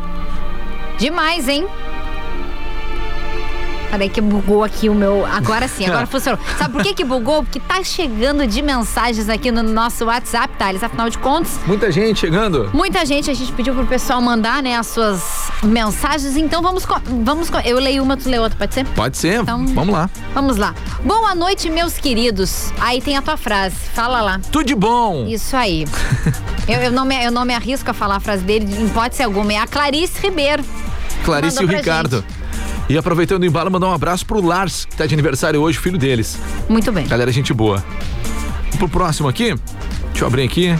Demais, 0.98 1.48
hein? 1.48 1.66
Peraí 3.94 4.08
que 4.08 4.20
bugou 4.20 4.64
aqui 4.64 4.88
o 4.88 4.94
meu. 4.94 5.24
Agora 5.24 5.68
sim, 5.68 5.86
agora 5.86 6.04
funcionou. 6.08 6.40
Sabe 6.58 6.72
por 6.72 6.82
que 6.82 6.94
que 6.94 7.04
bugou? 7.04 7.44
Porque 7.44 7.60
tá 7.60 7.80
chegando 7.84 8.44
de 8.44 8.60
mensagens 8.60 9.28
aqui 9.28 9.52
no 9.52 9.62
nosso 9.62 10.06
WhatsApp, 10.06 10.52
Thales. 10.58 10.82
Afinal 10.82 11.08
de 11.08 11.16
contas, 11.16 11.60
Muita 11.64 11.92
gente 11.92 12.18
chegando. 12.18 12.68
muita 12.72 13.06
gente, 13.06 13.30
a 13.30 13.34
gente 13.34 13.52
pediu 13.52 13.72
pro 13.72 13.86
pessoal 13.86 14.20
mandar, 14.20 14.60
né, 14.64 14.74
as 14.76 14.88
suas 14.88 15.22
mensagens. 15.62 16.36
Então 16.36 16.60
vamos. 16.60 16.84
vamos 17.22 17.48
eu 17.64 17.78
leio 17.78 18.02
uma, 18.02 18.16
tu 18.16 18.28
lê 18.28 18.36
outra, 18.36 18.58
pode 18.58 18.74
ser? 18.74 18.84
Pode 18.84 19.16
ser, 19.16 19.42
Então- 19.42 19.64
vamos 19.68 19.94
lá. 19.94 20.10
Vamos 20.34 20.56
lá. 20.56 20.74
Boa 21.04 21.32
noite, 21.36 21.70
meus 21.70 21.96
queridos. 21.96 22.72
Aí 22.80 23.00
tem 23.00 23.16
a 23.16 23.22
tua 23.22 23.36
frase. 23.36 23.76
Fala 23.94 24.20
lá. 24.20 24.40
Tudo 24.50 24.66
de 24.66 24.74
bom. 24.74 25.24
Isso 25.28 25.56
aí. 25.56 25.86
eu, 26.66 26.80
eu 26.80 26.90
não 26.90 27.04
me, 27.04 27.24
eu 27.24 27.30
não 27.30 27.44
me 27.44 27.54
arrisco 27.54 27.88
a 27.92 27.94
falar 27.94 28.16
a 28.16 28.20
frase 28.20 28.42
dele, 28.42 28.66
em 28.74 28.86
hipótese 28.86 29.22
alguma. 29.22 29.52
É 29.52 29.58
a 29.58 29.68
Clarice 29.68 30.18
Ribeiro. 30.20 30.64
Clarice 31.24 31.62
e 31.62 31.64
o 31.64 31.68
Ricardo. 31.68 32.24
E 32.88 32.98
aproveitando 32.98 33.42
o 33.42 33.46
embalo, 33.46 33.70
mandar 33.70 33.88
um 33.88 33.92
abraço 33.92 34.26
pro 34.26 34.44
Lars, 34.44 34.84
que 34.84 34.96
tá 34.96 35.06
de 35.06 35.14
aniversário 35.14 35.60
hoje, 35.60 35.78
filho 35.78 35.96
deles. 35.96 36.38
Muito 36.68 36.92
bem. 36.92 37.06
Galera, 37.06 37.32
gente 37.32 37.52
boa. 37.52 37.82
Pro 38.78 38.88
próximo 38.88 39.28
aqui, 39.28 39.54
deixa 40.10 40.24
eu 40.24 40.26
abrir 40.26 40.42
aqui. 40.42 40.74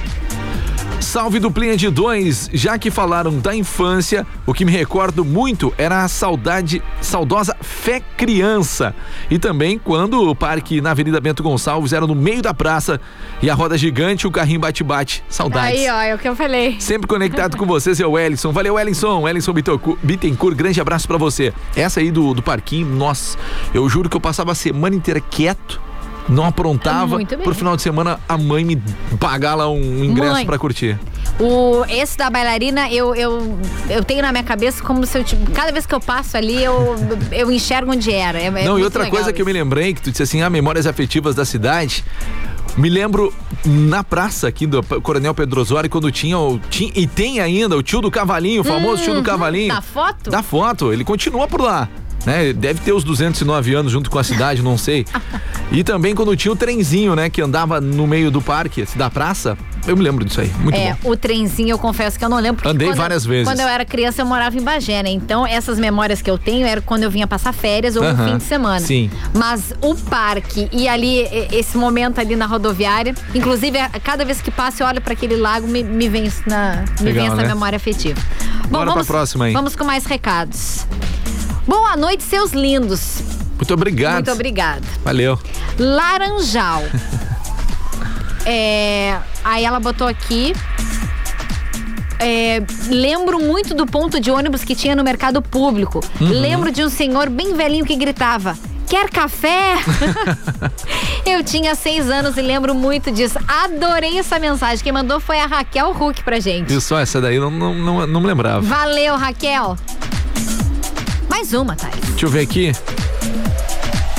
Salve 1.15 1.39
duplinha 1.39 1.77
de 1.77 1.89
dois, 1.91 2.51
já 2.53 2.77
que 2.77 2.91
falaram 2.91 3.39
da 3.39 3.55
infância, 3.55 4.27
o 4.45 4.53
que 4.53 4.65
me 4.65 4.73
recordo 4.73 5.25
muito 5.25 5.73
era 5.79 6.03
a 6.03 6.09
saudade, 6.09 6.83
saudosa 7.01 7.57
fé 7.61 8.03
criança. 8.17 8.93
E 9.31 9.39
também 9.39 9.79
quando 9.79 10.29
o 10.29 10.35
parque 10.35 10.81
na 10.81 10.91
Avenida 10.91 11.21
Bento 11.21 11.41
Gonçalves 11.41 11.93
era 11.93 12.05
no 12.05 12.17
meio 12.17 12.43
da 12.43 12.53
praça 12.53 13.01
e 13.41 13.49
a 13.49 13.55
roda 13.55 13.79
gigante 13.79 14.27
o 14.27 14.31
carrinho 14.33 14.59
bate-bate. 14.59 15.23
Saudades. 15.29 15.83
Aí, 15.83 15.89
ó, 15.89 16.01
é 16.01 16.15
o 16.17 16.19
que 16.19 16.29
eu 16.29 16.35
falei. 16.35 16.81
Sempre 16.81 17.07
conectado 17.07 17.57
com 17.57 17.65
vocês 17.65 18.01
é 18.01 18.07
o 18.09 18.19
Ellison. 18.19 18.51
Valeu, 18.51 18.77
Ellison. 18.77 19.29
Ellison 19.29 19.53
Bittencourt, 20.03 20.57
grande 20.57 20.81
abraço 20.81 21.07
pra 21.07 21.17
você. 21.17 21.55
Essa 21.77 22.01
aí 22.01 22.11
do, 22.11 22.35
do 22.35 22.43
parquinho, 22.43 22.89
nossa, 22.89 23.39
eu 23.73 23.89
juro 23.89 24.09
que 24.09 24.17
eu 24.17 24.21
passava 24.21 24.51
a 24.51 24.55
semana 24.57 24.97
inteira 24.97 25.21
quieto. 25.21 25.81
Não 26.29 26.45
aprontava. 26.45 27.19
Bem. 27.19 27.27
Pro 27.27 27.55
final 27.55 27.77
de 27.77 27.83
semana, 27.83 28.19
a 28.29 28.39
mãe 28.39 28.65
me 28.65 28.83
pagar 29.21 29.55
lá 29.55 29.69
um 29.69 30.05
ingresso 30.05 30.45
pra 30.47 30.59
curtir. 30.59 30.99
O, 31.39 31.85
esse 31.89 32.17
da 32.17 32.31
bailarina, 32.31 32.89
eu, 32.91 33.15
eu, 33.15 33.59
eu 33.91 34.05
tenho 34.05 34.23
na 34.23 34.31
minha 34.31 34.45
cabeça 34.45 34.83
como 34.83 35.05
se 35.05 35.19
eu. 35.19 35.25
tipo, 35.25 35.51
Cada 35.51 35.73
vez 35.73 35.85
que 35.85 35.95
eu 35.95 36.01
passo 36.01 36.37
ali, 36.37 36.63
eu, 36.63 36.97
eu 37.33 37.51
enxergo 37.51 37.93
onde 37.93 38.13
era. 38.13 38.41
É, 38.41 38.47
é 38.47 38.51
Não, 38.51 38.61
e 38.61 38.67
muito 38.69 38.85
outra 38.85 39.11
coisa 39.11 39.33
que 39.33 39.43
eu 39.43 39.47
me 39.47 39.53
isso. 39.53 39.61
lembrei, 39.61 39.93
que 39.93 40.01
tu 40.01 40.11
disse 40.11 40.23
assim, 40.23 40.43
ah, 40.43 40.49
memórias 40.49 40.87
afetivas 40.87 41.35
da 41.35 41.45
cidade. 41.45 42.05
Me 42.77 42.89
lembro 42.89 43.33
na 43.65 44.03
praça 44.03 44.49
aqui 44.49 44.67
do 44.67 44.83
Coronel 44.83 45.33
Pedro 45.35 45.61
Osório, 45.61 45.89
quando 45.89 46.11
tinha, 46.11 46.37
o, 46.37 46.59
tinha 46.71 46.91
e 46.97 47.07
tem 47.07 47.41
ainda 47.41 47.77
o 47.77 47.83
tio 47.83 48.01
do 48.01 48.11
Cavalinho, 48.11 48.63
o 48.63 48.65
famoso 48.65 49.03
tio 49.03 49.15
do 49.15 49.23
Cavalinho. 49.23 49.73
Da 49.73 49.81
foto? 49.81 50.31
Da 50.31 50.43
foto, 50.43 50.93
ele 50.93 51.05
continua 51.05 51.47
por 51.47 51.61
lá. 51.61 51.89
Né? 52.27 52.53
Deve 52.53 52.81
ter 52.81 52.93
os 52.93 53.05
209 53.05 53.75
anos 53.75 53.93
junto 53.93 54.11
com 54.11 54.19
a 54.19 54.25
cidade, 54.25 54.63
não 54.63 54.79
sei. 54.79 55.05
E 55.71 55.85
também 55.85 56.15
quando 56.15 56.35
tinha 56.37 56.53
o 56.53 56.57
trenzinho, 56.57 57.15
né? 57.15 57.29
Que 57.29 57.43
andava 57.43 57.81
no 57.81 58.07
meio 58.07 58.31
do 58.31 58.41
parque, 58.41 58.87
da 58.97 59.11
praça. 59.11 59.59
Eu 59.87 59.95
me 59.97 60.03
lembro 60.03 60.25
disso 60.25 60.41
aí. 60.41 60.51
Muito 60.61 60.75
É, 60.79 60.97
bom. 61.03 61.11
o 61.11 61.17
trenzinho 61.17 61.71
eu 61.71 61.79
confesso 61.79 62.19
que 62.19 62.25
eu 62.25 62.29
não 62.31 62.39
lembro. 62.39 62.67
Andei 62.67 62.91
várias 62.95 63.27
vezes. 63.27 63.47
Quando 63.47 63.61
eu 63.61 63.69
era 63.69 63.85
criança, 63.85 64.23
eu 64.23 64.27
morava 64.27 64.57
em 64.57 64.63
Bagé, 64.63 65.03
né? 65.03 65.11
Então, 65.11 65.47
essas 65.47 65.79
memórias 65.79 66.23
que 66.23 66.31
eu 66.31 66.39
tenho 66.39 66.67
eram 66.67 66.81
quando 66.81 67.03
eu 67.03 67.11
vinha 67.11 67.27
passar 67.27 67.53
férias 67.53 67.95
ou 67.97 68.03
no 68.03 68.09
Aham, 68.09 68.29
fim 68.31 68.37
de 68.39 68.45
semana. 68.45 68.81
sim. 68.81 69.11
Mas 69.35 69.75
o 69.83 69.95
parque 69.95 70.69
e 70.73 70.89
ali, 70.89 71.27
esse 71.53 71.77
momento 71.77 72.19
ali 72.19 72.35
na 72.37 72.47
rodoviária, 72.47 73.15
inclusive, 73.35 73.79
a- 73.79 73.91
cada 74.03 74.25
vez 74.25 74.41
que 74.41 74.51
passo, 74.51 74.83
eu 74.83 74.87
olho 74.87 75.03
para 75.03 75.13
aquele 75.13 75.37
lago, 75.37 75.67
me, 75.69 75.83
me 75.83 76.09
vem 76.09 76.33
na, 76.47 76.85
me 77.01 77.05
Legal, 77.07 77.25
vem 77.25 77.27
essa 77.27 77.43
né? 77.43 77.49
memória 77.49 77.77
afetiva. 77.77 78.19
Bom, 78.63 78.69
Bora 78.71 78.85
pra 78.87 78.93
vamos, 78.95 79.07
próxima 79.07 79.45
aí. 79.47 79.53
Vamos 79.53 79.77
com 79.77 79.85
mais 79.85 80.07
recados. 80.07 80.87
Boa 81.67 81.97
noite, 81.97 82.23
seus 82.23 82.53
lindos. 82.53 83.23
Muito 83.57 83.73
obrigado. 83.73 84.15
Muito 84.15 84.33
obrigada. 84.33 84.83
Valeu. 85.03 85.39
Laranjal. 85.79 86.83
é, 88.45 89.19
aí 89.43 89.65
ela 89.65 89.81
botou 89.81 90.07
aqui. 90.07 90.53
é, 92.21 92.63
lembro 92.89 93.41
muito 93.41 93.75
do 93.75 93.87
ponto 93.87 94.21
de 94.21 94.31
ônibus 94.31 94.63
que 94.65 94.75
tinha 94.75 94.95
no 94.95 95.03
mercado 95.03 95.41
público. 95.41 96.01
Uhum. 96.21 96.29
Lembro 96.29 96.71
de 96.71 96.85
um 96.85 96.91
senhor 96.91 97.31
bem 97.31 97.55
velhinho 97.55 97.85
que 97.85 97.97
gritava. 97.97 98.57
Quer 98.87 99.09
café? 99.09 99.77
Eu 101.25 101.43
tinha 101.43 101.75
seis 101.75 102.11
anos 102.11 102.37
e 102.37 102.43
lembro 102.43 102.75
muito 102.75 103.11
disso. 103.11 103.39
Adorei 103.49 104.19
essa 104.19 104.39
mensagem. 104.39 104.85
Quem 104.85 104.93
mandou 104.93 105.19
foi 105.19 105.39
a 105.39 105.47
Raquel 105.47 105.91
Huck 105.91 106.23
pra 106.23 106.39
gente. 106.39 106.79
Só? 106.81 106.99
Essa 106.99 107.21
daí 107.21 107.39
não, 107.39 107.51
não, 107.51 107.75
não, 107.75 108.07
não 108.07 108.21
me 108.21 108.27
lembrava. 108.27 108.61
Valeu, 108.61 109.17
Raquel. 109.17 109.77
Mais 111.35 111.53
uma, 111.53 111.75
Thais. 111.75 111.97
Deixa 112.11 112.27
eu 112.27 112.31
ver 112.31 112.43
aqui. 112.43 112.73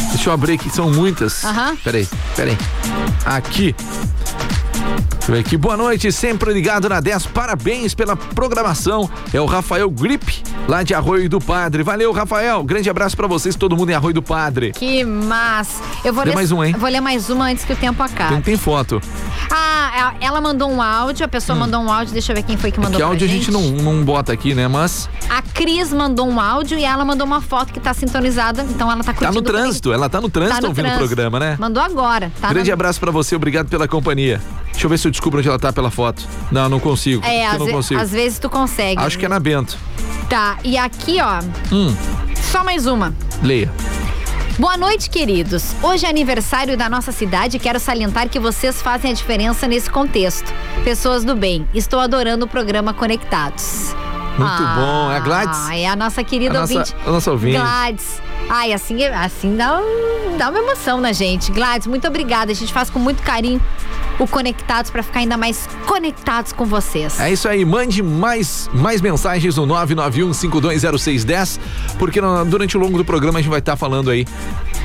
Deixa 0.10 0.30
eu 0.30 0.34
abrir 0.34 0.56
aqui, 0.56 0.69
são 0.69 0.91
muitas. 0.91 1.45
Aham. 1.45 1.78
Peraí, 1.82 2.06
peraí. 2.36 2.58
Aqui. 3.25 3.73
Deixa 4.86 5.32
eu 5.32 5.36
ver 5.36 5.39
aqui. 5.39 5.58
Boa 5.58 5.76
noite, 5.76 6.12
sempre 6.12 6.54
ligado 6.54 6.88
na 6.88 7.00
10. 7.00 7.26
Parabéns 7.28 7.95
pela 7.95 8.15
programação. 8.15 9.10
É 9.34 9.41
o 9.41 9.45
Rafael 9.45 9.89
Grip, 9.89 10.43
lá 10.67 10.84
de 10.84 10.93
Arroio 10.93 11.28
do 11.28 11.39
Padre. 11.39 11.82
Valeu, 11.82 12.12
Rafael. 12.12 12.63
Grande 12.63 12.89
abraço 12.91 13.17
pra 13.17 13.26
vocês, 13.26 13.56
todo 13.56 13.76
mundo 13.76 13.89
em 13.89 13.95
Arroio 13.95 14.13
do 14.13 14.21
Padre. 14.21 14.71
Que 14.74 15.04
massa. 15.04 15.82
Eu 16.04 16.13
vou 16.13 16.24
Lê 16.24 16.30
ler 16.30 16.36
mais 16.36 16.52
um, 16.52 16.63
hein? 16.63 16.76
Vou 16.78 16.88
ler 16.89 17.02
mais 17.02 17.30
uma 17.32 17.45
antes 17.45 17.65
que 17.65 17.74
o 17.74 17.76
tempo 17.76 18.02
acabe. 18.04 18.34
Tem, 18.36 18.41
tem 18.41 18.58
foto. 18.58 19.02
Ah, 19.52 20.12
a- 20.12 20.13
ela 20.24 20.39
mandou 20.39 20.69
um 20.69 20.80
áudio, 20.82 21.26
a 21.26 21.28
pessoa 21.28 21.58
mandou 21.58 21.82
um 21.82 21.91
áudio, 21.91 22.13
deixa 22.13 22.32
eu 22.32 22.36
ver 22.36 22.43
quem 22.43 22.56
foi 22.58 22.71
que 22.71 22.80
mandou 22.80 22.93
Hum. 22.95 22.98
que 22.98 23.04
áudio 23.04 23.26
a 23.26 23.30
gente 23.30 23.50
não, 23.50 23.62
não 23.63 24.04
bota 24.04 24.32
aqui, 24.32 24.54
né? 24.54 24.67
Mas 24.67 25.10
A 25.28 25.41
Cris 25.41 25.91
mandou 25.91 26.28
um 26.30 26.39
áudio 26.39 26.78
e 26.78 26.86
ela 26.86 27.04
mandou 27.04 27.26
uma 27.26 27.41
foto 27.41 27.74
que 27.74 27.80
tá 27.80 27.93
sintonizada, 27.95 28.62
então 28.69 28.91
ela 28.91 29.04
tá 29.04 29.12
tá 29.12 29.19
curtindo. 29.19 29.34
no 29.34 29.41
trânsito. 29.41 29.91
Ela 29.91 30.08
tá 30.08 30.21
no 30.21 30.30
trânsito 30.30 30.56
Tá 30.58 30.62
no 30.62 30.67
ouvindo 30.67 30.86
o 30.86 30.89
trânsito. 30.89 31.08
programa, 31.08 31.39
né? 31.39 31.58
Mandou 31.60 31.82
agora, 31.82 32.32
tá? 32.39 32.50
Grande 32.50 32.69
na- 32.69 32.74
abraço 32.76 33.00
pra 33.00 33.12
você, 33.12 33.36
obrigado 33.36 33.67
pela 33.67 33.88
companhia. 33.88 34.39
Deixa 34.76 34.86
eu 34.86 34.90
ver 34.90 34.98
se 35.00 35.08
eu 35.08 35.12
descubro 35.12 35.40
onde 35.40 35.48
ela 35.48 35.58
tá 35.58 35.72
pela 35.72 35.90
foto. 35.90 36.28
Não, 36.52 36.68
não 36.70 36.80
consigo. 36.80 37.26
É, 37.26 37.48
às, 37.48 37.58
não 37.58 37.66
ve- 37.66 37.72
consigo. 37.72 38.00
às 38.00 38.12
vezes 38.12 38.38
tu 38.40 38.50
consegue. 38.50 39.02
Acho 39.02 39.18
que 39.18 39.26
é 39.26 39.30
na 39.30 39.40
Bento. 39.40 39.78
Tá, 40.30 40.58
e 40.64 40.78
aqui, 40.78 41.18
ó, 41.22 41.40
Hum, 41.74 41.96
só 42.52 42.64
mais 42.64 42.86
uma. 42.86 43.14
leia. 43.42 43.72
Boa 44.60 44.78
noite, 44.78 45.10
queridos. 45.10 45.74
Hoje 45.84 46.06
é 46.06 46.10
aniversário 46.10 46.78
da 46.78 46.90
nossa 46.90 47.12
cidade 47.12 47.58
e 47.58 47.60
quero 47.60 47.80
salientar 47.80 48.30
que 48.30 48.40
vocês 48.40 48.82
fazem 48.82 49.12
a 49.12 49.14
diferença 49.14 49.68
nesse 49.68 49.90
contexto. 49.90 50.54
Pessoas 50.84 51.24
do 51.26 51.36
bem, 51.36 51.68
estou 51.74 52.00
adorando 52.00 52.46
o 52.46 52.48
programa 52.48 52.94
Conectados. 52.94 53.94
Muito 54.38 54.64
bom. 54.76 55.12
É 55.12 55.18
a 55.18 55.20
Gladys? 55.20 55.70
É 55.72 55.88
a 55.88 55.96
nossa 55.96 56.22
querida 56.24 56.58
A 56.58 56.62
nossa- 56.62 56.74
ouvinte. 56.74 56.96
a 57.06 57.12
nossa 57.12 57.32
ouvinte. 57.32 57.58
Gladys. 57.58 58.22
Ai, 58.50 58.74
assim, 58.74 59.04
assim 59.06 59.56
dá, 59.56 59.80
um- 59.80 60.38
dá 60.38 60.50
uma 60.50 60.60
emoção 60.60 61.00
na 61.00 61.12
gente. 61.14 61.52
Gladys, 61.52 61.88
muito 61.88 62.06
obrigada. 62.08 62.52
A 62.52 62.56
gente 62.56 62.72
faz 62.74 62.90
com 62.90 63.00
muito 63.00 63.22
carinho 63.24 63.62
o 64.19 64.28
Conectados 64.28 64.89
para 64.91 65.04
ficar 65.04 65.19
ainda 65.19 65.38
mais 65.38 65.67
conectados 65.86 66.51
com 66.54 66.65
vocês. 66.65 67.19
É 67.19 67.32
isso 67.32 67.47
aí, 67.47 67.63
mande 67.65 68.01
mais, 68.01 68.69
mais 68.73 69.01
mensagens 69.01 69.56
no 69.58 69.65
991-520610, 69.67 71.60
porque 71.97 72.19
durante 72.47 72.78
o 72.78 72.80
longo 72.80 72.97
do 72.97 73.06
programa 73.06 73.39
a 73.39 73.41
gente 73.41 73.49
vai 73.49 73.60
estar 73.60 73.75
falando 73.75 74.10
aí 74.10 74.25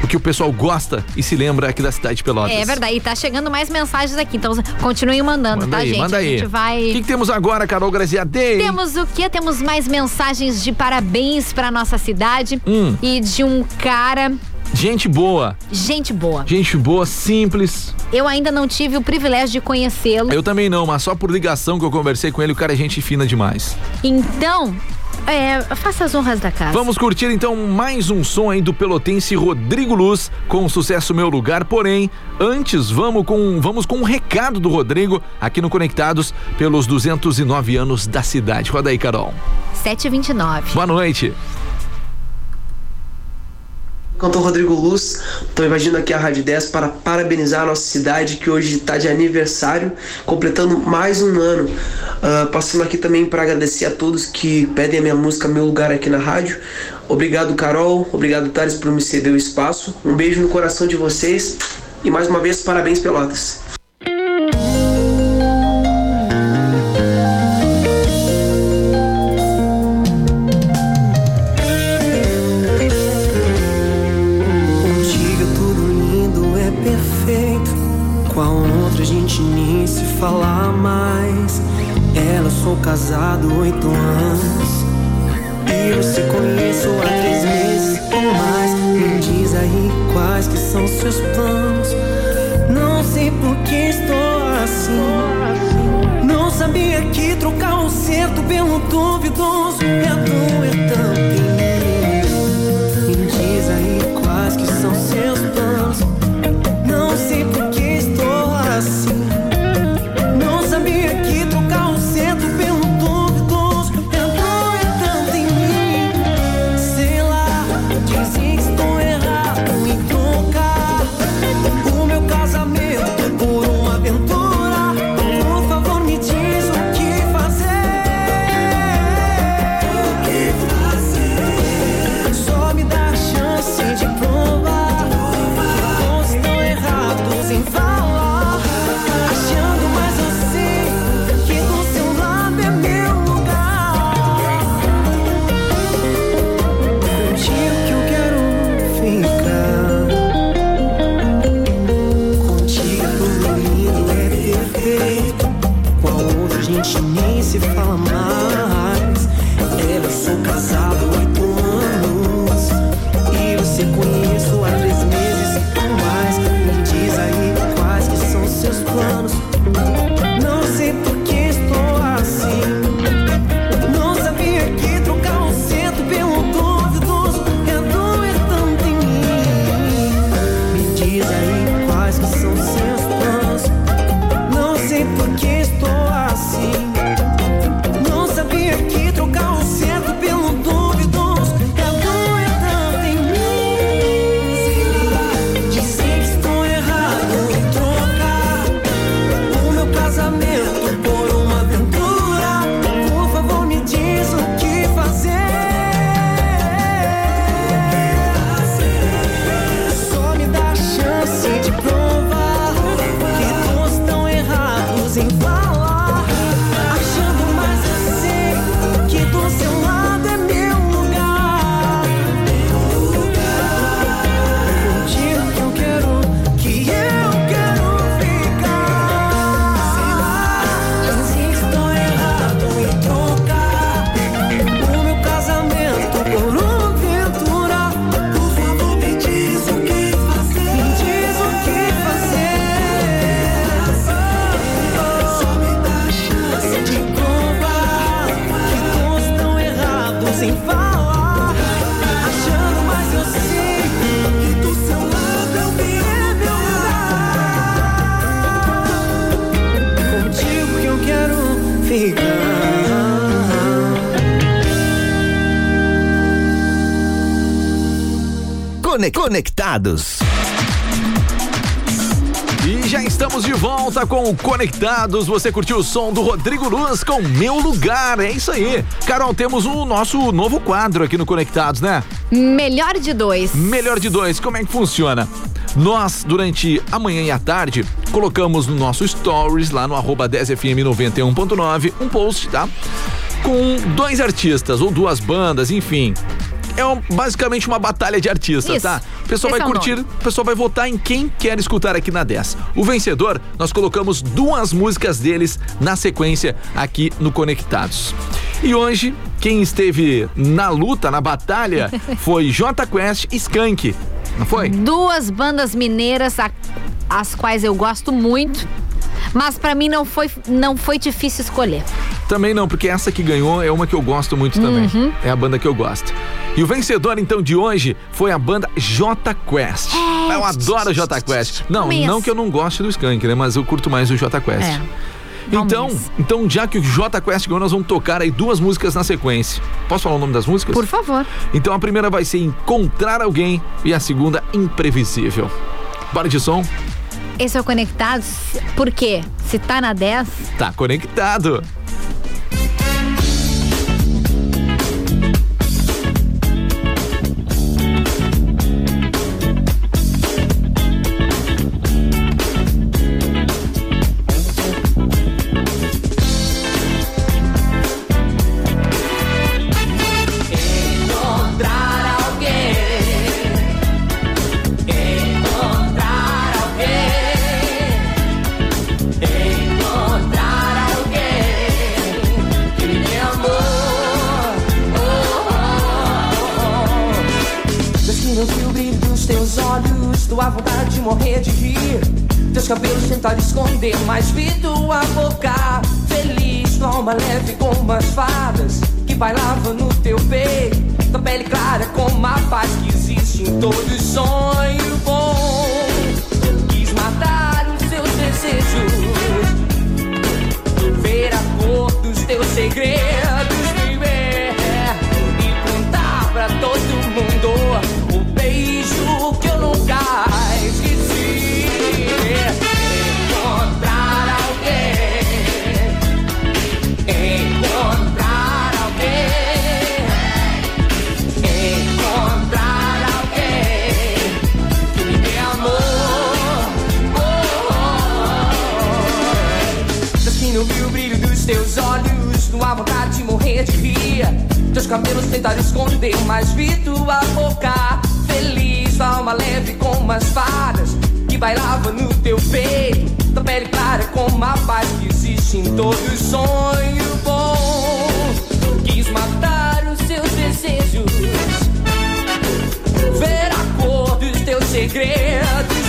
o 0.02 0.06
que 0.06 0.16
o 0.16 0.20
pessoal 0.20 0.50
gosta 0.50 1.04
e 1.16 1.22
se 1.22 1.36
lembra 1.36 1.68
aqui 1.68 1.82
da 1.82 1.92
cidade 1.92 2.16
de 2.16 2.24
Pelotas. 2.24 2.56
É 2.56 2.64
verdade, 2.64 2.94
e 2.96 3.00
tá 3.00 3.14
chegando 3.14 3.50
mais 3.50 3.68
mensagens 3.68 4.16
aqui, 4.18 4.36
então 4.36 4.52
continuem 4.80 5.22
mandando, 5.22 5.62
Manda 5.64 5.76
tá, 5.76 5.82
aí, 5.82 5.88
gente? 5.90 5.98
manda 5.98 6.16
A 6.16 6.20
aí. 6.20 6.38
gente 6.38 6.46
vai. 6.46 6.78
O 6.78 6.92
que, 6.92 7.00
que 7.02 7.06
temos 7.06 7.28
agora, 7.30 7.66
Carol 7.66 7.90
Graziadei? 7.90 8.58
Temos 8.58 8.96
o 8.96 9.06
quê? 9.06 9.28
Temos 9.28 9.60
mais 9.60 9.86
mensagens 9.86 10.62
de 10.64 10.72
parabéns 10.72 11.52
pra 11.52 11.70
nossa 11.70 11.98
cidade 11.98 12.60
Hum. 12.66 12.96
e 13.02 13.20
de 13.20 13.44
um 13.44 13.64
cara, 13.78 14.32
Gente 14.72 15.09
boa, 15.09 15.56
gente 15.70 16.12
boa. 16.12 16.44
gente 16.46 16.76
boa, 16.76 17.04
simples. 17.04 17.94
Eu 18.12 18.26
ainda 18.26 18.50
não 18.50 18.66
tive 18.66 18.96
o 18.96 19.02
privilégio 19.02 19.52
de 19.52 19.61
conhecê-lo, 19.61 20.33
Eu 20.33 20.42
também 20.42 20.68
não, 20.68 20.87
mas 20.87 21.02
só 21.02 21.14
por 21.14 21.30
ligação 21.30 21.78
que 21.78 21.85
eu 21.85 21.90
conversei 21.90 22.33
com 22.33 22.40
ele, 22.42 22.52
o 22.52 22.56
cara 22.56 22.72
é 22.72 22.76
gente 22.76 23.00
fina 23.02 23.26
demais. 23.26 23.76
então, 24.02 24.74
é, 25.26 25.61
faça 25.76 26.04
as 26.04 26.14
honras 26.14 26.40
da 26.40 26.50
casa. 26.50 26.72
Vamos 26.72 26.96
curtir 26.96 27.26
então 27.26 27.54
mais 27.54 28.11
um 28.11 28.24
som 28.24 28.50
aí 28.50 28.62
do 28.62 28.72
pelotense 28.72 29.35
Rodrigo 29.35 29.94
Luz 29.94 30.30
com 30.48 30.64
o 30.64 30.70
sucesso 30.70 31.14
Meu 31.14 31.28
Lugar. 31.28 31.64
Porém, 31.64 32.11
antes 32.40 32.90
vamos 32.90 33.24
com, 33.26 33.61
vamos 33.61 33.85
com 33.85 33.96
um 33.96 34.02
recado 34.02 34.59
do 34.59 34.68
Rodrigo 34.68 35.22
aqui 35.40 35.61
no 35.61 35.68
Conectados 35.68 36.33
pelos 36.56 36.87
209 36.87 37.76
anos 37.76 38.06
da 38.06 38.22
cidade. 38.22 38.70
Roda 38.70 38.90
aí, 38.90 38.98
Carol. 38.98 39.35
729. 39.74 40.72
Boa 40.72 40.87
noite. 40.87 41.33
Cantor 44.20 44.42
Rodrigo 44.42 44.74
Luz, 44.74 45.18
estou 45.48 45.64
invadindo 45.64 45.96
aqui 45.96 46.12
a 46.12 46.18
Rádio 46.18 46.44
10 46.44 46.66
para 46.66 46.88
parabenizar 46.88 47.62
a 47.62 47.66
nossa 47.66 47.80
cidade 47.80 48.37
que 48.37 48.50
hoje 48.50 48.76
está 48.76 48.98
de 48.98 49.09
aniversário, 49.09 49.92
completando 50.26 50.76
mais 50.76 51.22
um 51.22 51.40
ano. 51.40 51.70
Ah, 52.22 52.46
passando 52.52 52.83
aqui 52.83 52.98
também 52.98 53.24
para 53.24 53.42
agradecer 53.42 53.87
a 53.87 53.90
todos 53.90 54.26
que 54.26 54.66
pedem 54.74 54.98
a 54.98 55.02
minha 55.02 55.14
música 55.14 55.48
Meu 55.48 55.64
Lugar 55.64 55.90
aqui 55.90 56.11
na 56.11 56.18
rádio. 56.18 56.61
Obrigado, 57.09 57.54
Carol. 57.54 58.06
Obrigado, 58.12 58.50
Thales, 58.50 58.74
por 58.74 58.92
me 58.92 59.00
ceder 59.00 59.33
o 59.33 59.37
espaço. 59.38 59.94
Um 60.04 60.14
beijo 60.14 60.42
no 60.42 60.50
coração 60.50 60.87
de 60.87 60.96
vocês 60.96 61.56
e 62.04 62.11
mais 62.11 62.28
uma 62.28 62.40
vez, 62.40 62.61
parabéns, 62.61 62.98
Pelotas. 62.98 63.69
Nem 80.20 80.26
se 80.26 80.26
fala 80.26 80.72
mais. 80.72 81.61
Ela 82.14 82.46
eu 82.46 82.50
sou 82.50 82.76
casado 82.76 83.61
oito 83.61 83.87
anos. 83.87 84.85
E 85.66 85.92
você 85.94 86.22
conheço 86.22 86.88
há 86.88 87.20
três 87.20 87.44
meses 87.44 88.00
ou 88.12 88.22
mais. 88.22 88.74
Me 88.74 89.18
diz 89.18 89.54
aí 89.54 89.90
quais 90.12 90.46
que 90.46 90.59
são 90.59 90.87
seus 90.87 91.16
planos. 91.35 91.88
Não 92.68 93.02
sei 93.02 93.30
por 93.30 93.56
que 93.64 93.88
estou 93.88 94.46
assim. 94.62 96.26
Não 96.26 96.50
sabia 96.50 97.02
que 97.11 97.37
trocar 97.37 97.85
o 97.85 97.90
certo 97.90 98.42
pelo 98.42 98.78
duvidoso 98.80 99.79
Conectados. 269.80 270.18
E 272.66 272.86
já 272.86 273.02
estamos 273.02 273.44
de 273.44 273.52
volta 273.54 274.06
com 274.06 274.24
o 274.28 274.36
Conectados. 274.36 275.26
Você 275.26 275.50
curtiu 275.50 275.78
o 275.78 275.82
som 275.82 276.12
do 276.12 276.20
Rodrigo 276.20 276.68
Luz 276.68 277.02
com 277.02 277.22
Meu 277.22 277.58
Lugar. 277.58 278.20
É 278.20 278.30
isso 278.30 278.50
aí. 278.52 278.84
Carol, 279.06 279.32
temos 279.32 279.64
o 279.64 279.86
nosso 279.86 280.30
novo 280.32 280.60
quadro 280.60 281.02
aqui 281.02 281.16
no 281.16 281.24
Conectados, 281.24 281.80
né? 281.80 282.04
Melhor 282.30 282.98
de 282.98 283.14
dois. 283.14 283.54
Melhor 283.54 283.98
de 283.98 284.10
dois, 284.10 284.38
como 284.38 284.58
é 284.58 284.60
que 284.64 284.70
funciona? 284.70 285.26
Nós, 285.74 286.24
durante 286.28 286.82
a 286.92 286.98
manhã 286.98 287.22
e 287.22 287.30
a 287.30 287.38
tarde, 287.38 287.84
colocamos 288.12 288.66
no 288.66 288.74
nosso 288.76 289.06
stories, 289.08 289.70
lá 289.70 289.88
no 289.88 289.94
arroba 289.96 290.28
10fm91.9, 290.28 291.92
um 292.00 292.08
post, 292.08 292.48
tá? 292.48 292.68
Com 293.42 293.94
dois 293.94 294.20
artistas 294.20 294.80
ou 294.82 294.90
duas 294.90 295.18
bandas, 295.20 295.70
enfim. 295.70 296.12
É 296.76 296.84
um- 296.86 297.00
basicamente 297.12 297.66
uma 297.66 297.78
batalha 297.78 298.20
de 298.20 298.28
artistas, 298.28 298.76
Isso. 298.76 298.82
tá? 298.86 298.99
O 299.30 299.32
pessoal 299.32 299.52
vai 299.52 299.60
é 299.60 299.64
curtir, 299.64 299.92
o 300.00 300.04
pessoal 300.24 300.44
vai 300.44 300.56
votar 300.56 300.88
em 300.88 300.98
quem 300.98 301.32
quer 301.38 301.56
escutar 301.60 301.94
aqui 301.94 302.10
na 302.10 302.24
10. 302.24 302.58
O 302.74 302.84
vencedor, 302.84 303.40
nós 303.56 303.72
colocamos 303.72 304.20
duas 304.20 304.72
músicas 304.72 305.20
deles 305.20 305.56
na 305.80 305.94
sequência 305.94 306.56
aqui 306.74 307.12
no 307.20 307.30
Conectados. 307.30 308.12
E 308.60 308.74
hoje, 308.74 309.14
quem 309.40 309.62
esteve 309.62 310.28
na 310.34 310.68
luta, 310.68 311.12
na 311.12 311.20
batalha, 311.20 311.88
foi 312.18 312.50
J 312.50 312.84
Quest 312.86 313.26
e 313.30 313.36
Skank. 313.36 313.94
Não 314.36 314.44
foi? 314.46 314.68
Duas 314.68 315.30
bandas 315.30 315.76
mineiras, 315.76 316.40
a- 316.40 316.50
as 317.08 317.32
quais 317.36 317.62
eu 317.62 317.74
gosto 317.74 318.10
muito. 318.10 318.66
Mas 319.32 319.56
pra 319.56 319.76
mim 319.76 319.88
não 319.88 320.04
foi, 320.04 320.28
não 320.48 320.76
foi 320.76 320.98
difícil 320.98 321.44
escolher. 321.44 321.84
Também 322.28 322.52
não, 322.52 322.66
porque 322.66 322.88
essa 322.88 323.12
que 323.12 323.22
ganhou 323.22 323.62
é 323.62 323.70
uma 323.70 323.86
que 323.86 323.94
eu 323.94 324.02
gosto 324.02 324.36
muito 324.36 324.60
também. 324.60 324.90
Uhum. 324.92 325.12
É 325.22 325.30
a 325.30 325.36
banda 325.36 325.56
que 325.56 325.68
eu 325.68 325.74
gosto. 325.74 326.12
E 326.56 326.62
o 326.62 326.66
vencedor, 326.66 327.18
então, 327.18 327.40
de 327.40 327.54
hoje 327.56 327.96
foi 328.12 328.32
a 328.32 328.38
banda 328.38 328.68
J 328.76 329.34
Quest. 329.34 329.94
É. 329.94 330.34
Eu 330.34 330.44
adoro 330.44 330.92
J 330.92 331.20
Quest. 331.22 331.62
Não, 331.68 331.88
não 331.88 332.20
que 332.20 332.28
eu 332.28 332.34
não 332.34 332.50
goste 332.50 332.82
do 332.82 332.88
Skank, 332.88 333.26
né? 333.26 333.34
Mas 333.34 333.56
eu 333.56 333.64
curto 333.64 333.88
mais 333.88 334.10
o 334.10 334.16
J 334.16 334.40
Quest. 334.40 334.62
É. 334.62 334.80
Então, 335.52 335.88
Vamos. 335.88 336.10
então, 336.18 336.48
já 336.48 336.66
que 336.66 336.78
o 336.78 336.82
J 336.82 337.20
Quest 337.20 337.46
ganhou, 337.46 337.58
nós 337.60 337.72
vamos 337.72 337.86
tocar 337.86 338.20
aí 338.22 338.30
duas 338.30 338.60
músicas 338.60 338.94
na 338.94 339.02
sequência. 339.02 339.60
Posso 339.88 340.04
falar 340.04 340.16
o 340.16 340.18
nome 340.18 340.32
das 340.32 340.46
músicas? 340.46 340.74
Por 340.74 340.86
favor. 340.86 341.26
Então 341.52 341.72
a 341.74 341.78
primeira 341.78 342.08
vai 342.08 342.24
ser 342.24 342.38
Encontrar 342.38 343.20
Alguém 343.20 343.60
e 343.84 343.92
a 343.92 343.98
segunda 343.98 344.44
Imprevisível. 344.52 345.50
Bora 346.12 346.28
de 346.28 346.38
som? 346.38 346.62
Esse 347.38 347.56
é 347.56 347.60
o 347.60 347.64
Conectados. 347.64 348.26
Por 348.76 348.90
quê? 348.92 349.22
Se 349.46 349.58
tá 349.58 349.80
na 349.80 349.92
10, 349.92 350.28
Tá 350.58 350.72
conectado. 350.72 351.62
Teus 444.72 444.87
cabelos 444.87 445.26
tentaram 445.26 445.61
esconder, 445.61 446.16
mas 446.26 446.52
vi 446.52 446.76
tua 446.76 447.20
boca 447.35 448.00
feliz, 448.26 449.00
alma 449.00 449.33
leve 449.33 449.74
como 449.74 450.12
as 450.12 450.24
fadas 450.24 450.90
que 451.28 451.37
bailava 451.37 451.90
no 451.90 452.09
teu 452.14 452.37
peito. 452.50 453.11
Tua 453.35 453.42
pele 453.42 453.66
clara 453.66 454.04
como 454.06 454.44
a 454.44 454.54
paz 454.66 454.88
que 455.00 455.09
existe 455.09 455.59
em 455.59 455.76
todo 455.76 456.16
sonho 456.16 457.16
bom. 457.24 458.06
Quis 458.85 459.11
matar 459.11 459.85
os 459.92 459.98
seus 460.06 460.30
desejos, 460.30 461.12
ver 463.18 463.50
a 463.52 463.83
cor 463.83 464.16
dos 464.18 464.40
teus 464.42 464.64
segredos, 464.66 465.79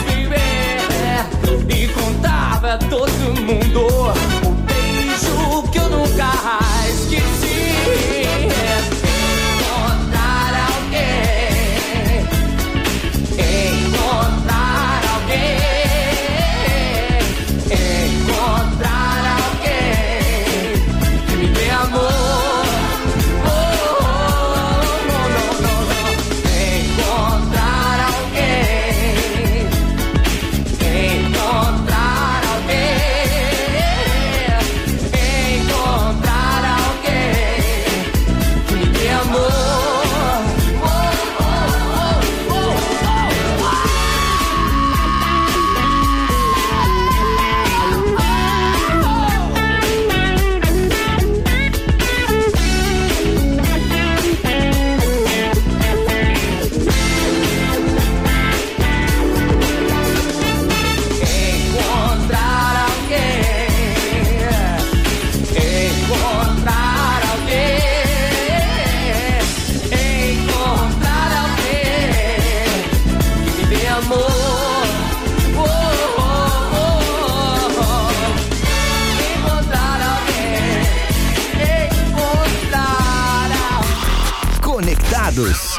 Conectados. 84.62 85.78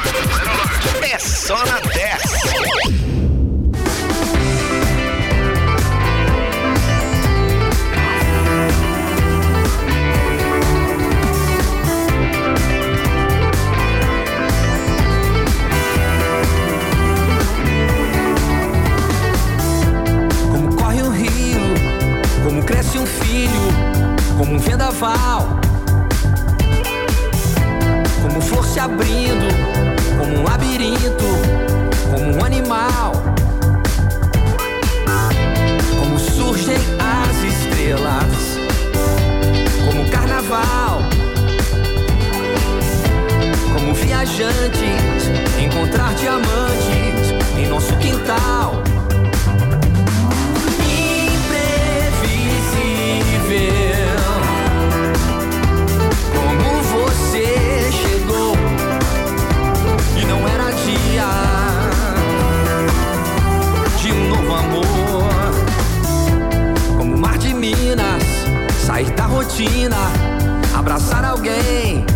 É 1.03 1.19
só 1.19 1.57
na 1.67 1.81
10. 1.81 2.52
Como 25.03 25.09
vendaval. 25.09 25.61
Como 28.23 28.41
flor 28.41 28.65
se 28.65 28.79
abrindo, 28.79 29.49
como 30.17 30.39
um 30.39 30.45
labirinto, 30.45 31.25
como 32.11 32.37
um 32.37 32.45
animal. 32.45 33.13
Como 35.99 36.19
surgem 36.19 36.77
as 37.01 37.43
estrelas, 37.43 38.59
como 39.85 40.09
carnaval. 40.11 41.01
Como 43.75 43.95
viajantes, 43.95 45.31
encontrar 45.59 46.15
diamantes 46.15 47.35
em 47.59 47.67
nosso 47.67 47.97
quintal. 47.97 48.92
Rotina, 69.43 69.97
abraçar 70.73 71.25
alguém. 71.25 72.07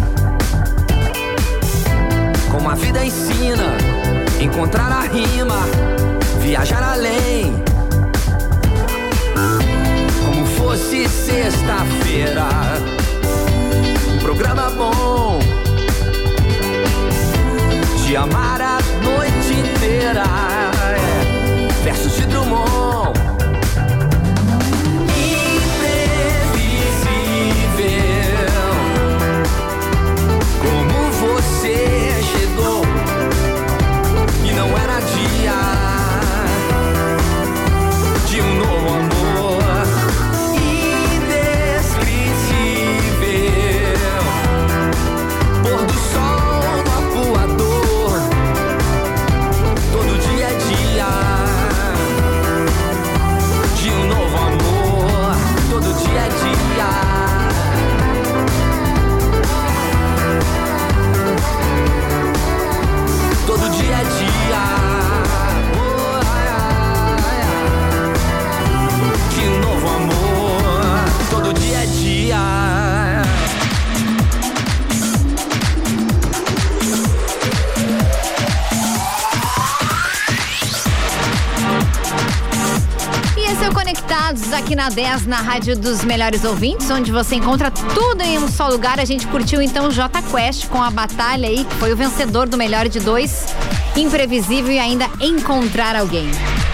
Como 2.52 2.70
a 2.70 2.74
vida 2.76 3.04
ensina, 3.04 3.76
encontrar 4.40 4.92
a 4.92 5.00
rima, 5.00 5.58
viajar 6.40 6.82
além 6.84 7.52
como 10.24 10.46
fosse 10.46 11.08
sexta-feira. 11.08 12.48
Um 14.14 14.18
programa 14.18 14.70
bom. 14.70 15.40
Te 18.06 18.16
amar 18.16 18.60
a 18.60 18.78
noite 19.02 19.52
inteira. 19.52 20.22
É. 20.96 21.82
Versos 21.82 22.14
de 22.14 22.24
Drummond. 22.26 22.85
Na 84.86 84.90
10, 84.90 85.26
na 85.26 85.38
Rádio 85.38 85.76
dos 85.76 86.04
Melhores 86.04 86.44
Ouvintes, 86.44 86.88
onde 86.90 87.10
você 87.10 87.34
encontra 87.34 87.72
tudo 87.72 88.22
em 88.22 88.38
um 88.38 88.46
só 88.48 88.68
lugar. 88.68 89.00
A 89.00 89.04
gente 89.04 89.26
curtiu 89.26 89.60
então 89.60 89.88
o 89.88 89.90
J 89.90 90.22
Quest 90.22 90.68
com 90.68 90.80
a 90.80 90.90
batalha 90.90 91.48
aí, 91.48 91.64
que 91.64 91.74
foi 91.74 91.92
o 91.92 91.96
vencedor 91.96 92.48
do 92.48 92.56
melhor 92.56 92.88
de 92.88 93.00
dois. 93.00 93.46
Imprevisível 93.96 94.70
e 94.70 94.78
ainda 94.78 95.08
encontrar 95.20 95.96
alguém. 95.96 96.30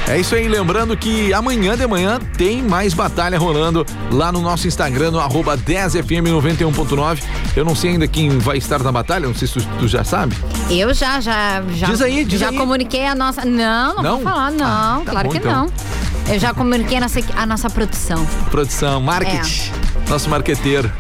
É 0.08 0.18
isso 0.18 0.34
aí, 0.34 0.46
lembrando 0.46 0.94
que 0.96 1.32
amanhã 1.32 1.74
de 1.74 1.86
manhã 1.86 2.18
tem 2.36 2.60
mais 2.60 2.92
batalha 2.92 3.38
rolando 3.38 3.86
lá 4.10 4.30
no 4.30 4.42
nosso 4.42 4.66
Instagram, 4.66 5.12
no 5.12 5.20
arroba 5.20 5.56
10fm91.9. 5.56 7.22
Eu 7.56 7.64
não 7.64 7.74
sei 7.74 7.92
ainda 7.92 8.06
quem 8.06 8.36
vai 8.38 8.58
estar 8.58 8.82
na 8.82 8.92
batalha, 8.92 9.26
não 9.26 9.34
sei 9.34 9.48
se 9.48 9.54
tu, 9.54 9.66
tu 9.78 9.88
já 9.88 10.04
sabe. 10.04 10.36
Eu 10.68 10.92
já, 10.92 11.18
já, 11.20 11.62
já. 11.74 11.86
Diz 11.86 12.02
aí, 12.02 12.24
diz 12.24 12.40
Já 12.40 12.50
aí. 12.50 12.56
comuniquei 12.58 13.06
a 13.06 13.14
nossa. 13.14 13.44
Não, 13.44 13.94
não, 13.96 14.02
Não? 14.02 14.14
vou 14.16 14.24
falar, 14.24 14.50
não. 14.50 14.66
Ah, 14.66 15.02
tá 15.04 15.12
claro 15.12 15.28
bom, 15.28 15.32
que 15.32 15.38
então. 15.38 15.52
não. 15.66 15.72
Eu 16.30 16.38
já 16.38 16.54
comuniquei 16.54 16.96
a 16.96 17.00
nossa, 17.00 17.20
a 17.36 17.46
nossa 17.46 17.68
produção. 17.70 18.24
Produção, 18.50 19.00
marketing, 19.00 19.70
nosso 20.08 20.30
marqueteiro. 20.30 20.90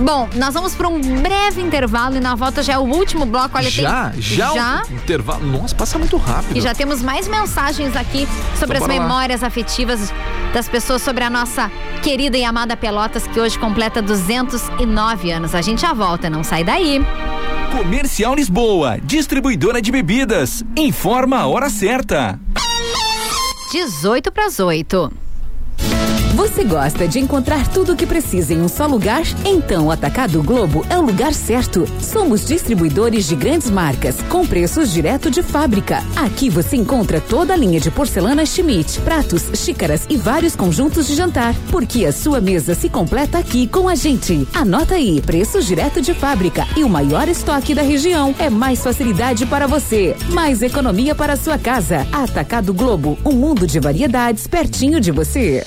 Bom, 0.00 0.28
nós 0.34 0.54
vamos 0.54 0.74
para 0.74 0.88
um 0.88 0.98
breve 1.20 1.60
intervalo 1.60 2.16
e 2.16 2.20
na 2.20 2.34
volta 2.34 2.62
já 2.62 2.72
é 2.74 2.78
o 2.78 2.82
último 2.82 3.26
bloco. 3.26 3.56
Olha, 3.56 3.70
já? 3.70 4.10
tem... 4.10 4.22
Já? 4.22 4.54
Já? 4.54 4.82
Intervalo. 4.90 5.46
Nossa, 5.46 5.74
passa 5.74 5.98
muito 5.98 6.16
rápido. 6.16 6.56
E 6.56 6.60
já 6.60 6.74
temos 6.74 7.02
mais 7.02 7.28
mensagens 7.28 7.94
aqui 7.94 8.26
sobre 8.58 8.76
Então 8.78 8.86
as 8.86 8.92
bora 8.92 8.94
lá. 8.94 9.00
memórias 9.02 9.42
afetivas 9.44 10.12
das 10.54 10.68
pessoas 10.68 11.02
sobre 11.02 11.22
a 11.22 11.30
nossa 11.30 11.70
querida 12.02 12.36
e 12.38 12.44
amada 12.44 12.76
Pelotas, 12.76 13.26
que 13.26 13.38
hoje 13.38 13.58
completa 13.58 14.00
209 14.00 15.30
anos. 15.30 15.54
A 15.54 15.60
gente 15.60 15.82
já 15.82 15.92
volta, 15.92 16.30
não 16.30 16.42
sai 16.42 16.64
daí. 16.64 17.04
Comercial 17.70 18.34
Lisboa, 18.34 18.98
distribuidora 19.02 19.80
de 19.80 19.92
bebidas. 19.92 20.64
Informa 20.76 21.38
a 21.40 21.46
hora 21.46 21.68
certa. 21.70 22.40
18 23.70 24.32
para 24.32 24.46
as 24.46 24.58
8. 24.58 25.19
Você 26.40 26.64
gosta 26.64 27.06
de 27.06 27.18
encontrar 27.18 27.68
tudo 27.68 27.92
o 27.92 27.96
que 27.96 28.06
precisa 28.06 28.54
em 28.54 28.62
um 28.62 28.66
só 28.66 28.86
lugar? 28.86 29.24
Então 29.44 29.88
o 29.88 29.90
Atacado 29.90 30.42
Globo 30.42 30.86
é 30.88 30.96
o 30.96 31.02
lugar 31.02 31.34
certo. 31.34 31.84
Somos 32.00 32.46
distribuidores 32.46 33.28
de 33.28 33.36
grandes 33.36 33.68
marcas, 33.68 34.16
com 34.22 34.46
preços 34.46 34.90
direto 34.90 35.30
de 35.30 35.42
fábrica. 35.42 36.02
Aqui 36.16 36.48
você 36.48 36.76
encontra 36.76 37.20
toda 37.20 37.52
a 37.52 37.56
linha 37.56 37.78
de 37.78 37.90
porcelana 37.90 38.46
Schmidt, 38.46 39.00
pratos, 39.00 39.50
xícaras 39.54 40.06
e 40.08 40.16
vários 40.16 40.56
conjuntos 40.56 41.06
de 41.06 41.14
jantar. 41.14 41.54
Porque 41.70 42.06
a 42.06 42.12
sua 42.12 42.40
mesa 42.40 42.74
se 42.74 42.88
completa 42.88 43.36
aqui 43.36 43.66
com 43.66 43.86
a 43.86 43.94
gente. 43.94 44.48
Anota 44.54 44.94
aí, 44.94 45.20
preços 45.20 45.66
direto 45.66 46.00
de 46.00 46.14
fábrica 46.14 46.66
e 46.74 46.82
o 46.84 46.88
maior 46.88 47.28
estoque 47.28 47.74
da 47.74 47.82
região. 47.82 48.34
É 48.38 48.48
mais 48.48 48.82
facilidade 48.82 49.44
para 49.44 49.66
você, 49.66 50.16
mais 50.30 50.62
economia 50.62 51.14
para 51.14 51.34
a 51.34 51.36
sua 51.36 51.58
casa. 51.58 52.06
Atacado 52.10 52.72
Globo, 52.72 53.18
um 53.26 53.32
mundo 53.32 53.66
de 53.66 53.78
variedades 53.78 54.46
pertinho 54.46 54.98
de 55.02 55.10
você. 55.10 55.66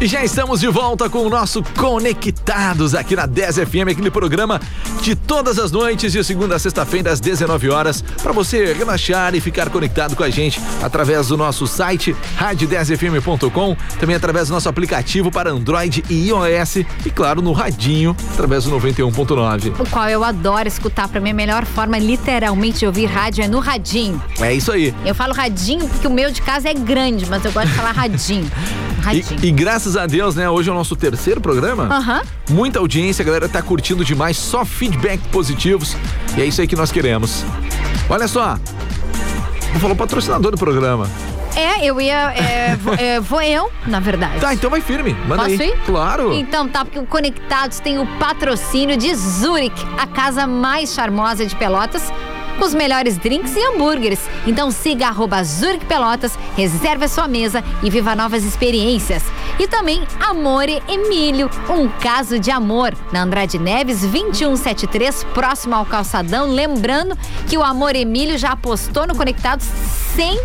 E 0.00 0.06
já 0.06 0.24
estamos 0.24 0.60
de 0.60 0.68
volta 0.68 1.10
com 1.10 1.26
o 1.26 1.28
nosso 1.28 1.60
Conectados 1.76 2.94
aqui 2.94 3.16
na 3.16 3.26
10 3.26 3.56
FM, 3.56 3.88
aquele 3.90 4.12
programa 4.12 4.60
de 5.02 5.16
todas 5.16 5.58
as 5.58 5.72
noites, 5.72 6.12
de 6.12 6.22
segunda 6.22 6.54
a 6.54 6.58
sexta-feira, 6.58 7.10
às 7.10 7.18
19 7.18 7.68
horas, 7.68 8.00
para 8.22 8.30
você 8.30 8.72
relaxar 8.72 9.34
e 9.34 9.40
ficar 9.40 9.68
conectado 9.70 10.14
com 10.14 10.22
a 10.22 10.30
gente 10.30 10.60
através 10.80 11.26
do 11.26 11.36
nosso 11.36 11.66
site 11.66 12.14
rádio10fm.com, 12.38 13.76
também 13.98 14.14
através 14.14 14.46
do 14.46 14.54
nosso 14.54 14.68
aplicativo 14.68 15.32
para 15.32 15.50
Android 15.50 16.04
e 16.08 16.28
iOS 16.28 16.76
e, 16.76 17.10
claro, 17.12 17.42
no 17.42 17.50
radinho, 17.50 18.16
através 18.34 18.64
do 18.64 18.70
91.9. 18.70 19.80
O 19.80 19.90
qual 19.90 20.08
eu 20.08 20.22
adoro 20.22 20.68
escutar. 20.68 21.08
Pra 21.08 21.20
mim, 21.20 21.30
a 21.30 21.34
melhor 21.34 21.64
forma, 21.64 21.98
literalmente, 21.98 22.78
de 22.80 22.86
ouvir 22.86 23.06
rádio 23.06 23.42
é 23.42 23.48
no 23.48 23.58
radinho. 23.58 24.22
É 24.40 24.54
isso 24.54 24.70
aí. 24.70 24.94
Eu 25.04 25.14
falo 25.14 25.34
radinho 25.34 25.88
porque 25.88 26.06
o 26.06 26.10
meu 26.10 26.30
de 26.30 26.40
casa 26.40 26.68
é 26.68 26.74
grande, 26.74 27.26
mas 27.26 27.44
eu 27.44 27.50
gosto 27.50 27.68
de 27.68 27.74
falar 27.74 27.90
radinho. 27.90 28.48
Radinho. 28.98 29.40
E, 29.42 29.46
e 29.46 29.50
graças 29.52 29.87
a 29.96 30.06
Deus, 30.06 30.34
né? 30.34 30.48
Hoje 30.48 30.68
é 30.68 30.72
o 30.72 30.74
nosso 30.74 30.94
terceiro 30.96 31.40
programa. 31.40 31.84
Aham. 31.84 32.22
Muita 32.50 32.78
audiência, 32.78 33.22
a 33.22 33.26
galera 33.26 33.48
tá 33.48 33.62
curtindo 33.62 34.04
demais, 34.04 34.36
só 34.36 34.64
feedback 34.64 35.20
positivos. 35.28 35.96
E 36.36 36.42
é 36.42 36.46
isso 36.46 36.60
aí 36.60 36.66
que 36.66 36.76
nós 36.76 36.90
queremos. 36.92 37.44
Olha 38.08 38.26
só. 38.28 38.58
Vou 39.72 39.80
falar 39.80 39.92
o 39.92 39.96
patrocinador 39.96 40.50
do 40.50 40.58
programa. 40.58 41.08
É, 41.56 41.84
eu 41.84 42.00
ia. 42.00 42.32
é, 42.34 42.76
vou, 42.76 42.94
é, 42.94 43.20
vou 43.20 43.42
eu, 43.42 43.70
na 43.86 43.98
verdade. 44.00 44.38
Tá, 44.40 44.54
então 44.54 44.70
vai 44.70 44.80
firme. 44.80 45.14
Manda 45.26 45.44
Posso 45.44 45.62
aí. 45.62 45.70
ir? 45.70 45.76
Claro. 45.84 46.32
Então 46.32 46.68
tá, 46.68 46.84
porque 46.84 46.98
o 46.98 47.06
Conectados 47.06 47.80
tem 47.80 47.98
o 47.98 48.06
patrocínio 48.18 48.96
de 48.96 49.12
Zurich, 49.14 49.74
a 49.98 50.06
casa 50.06 50.46
mais 50.46 50.92
charmosa 50.94 51.44
de 51.44 51.54
Pelotas. 51.56 52.12
Com 52.58 52.64
os 52.64 52.74
melhores 52.74 53.16
drinks 53.16 53.54
e 53.54 53.60
hambúrgueres. 53.60 54.18
Então 54.44 54.68
siga 54.72 55.06
arroba 55.06 55.44
Zurich 55.44 55.84
Pelotas, 55.86 56.36
reserve 56.56 57.04
a 57.04 57.08
sua 57.08 57.28
mesa 57.28 57.62
e 57.84 57.88
viva 57.88 58.16
novas 58.16 58.42
experiências. 58.44 59.22
E 59.58 59.66
também 59.66 60.02
Amore 60.20 60.80
Emílio, 60.88 61.50
um 61.68 61.88
caso 61.88 62.38
de 62.38 62.50
amor. 62.50 62.94
Na 63.12 63.22
Andrade 63.22 63.58
Neves 63.58 64.00
2173, 64.02 65.24
próximo 65.34 65.74
ao 65.74 65.84
calçadão. 65.84 66.46
Lembrando 66.52 67.16
que 67.48 67.58
o 67.58 67.62
Amor 67.62 67.96
Emílio 67.96 68.38
já 68.38 68.50
apostou 68.52 69.06
no 69.06 69.16
Conectados 69.16 69.66
sem 70.14 70.40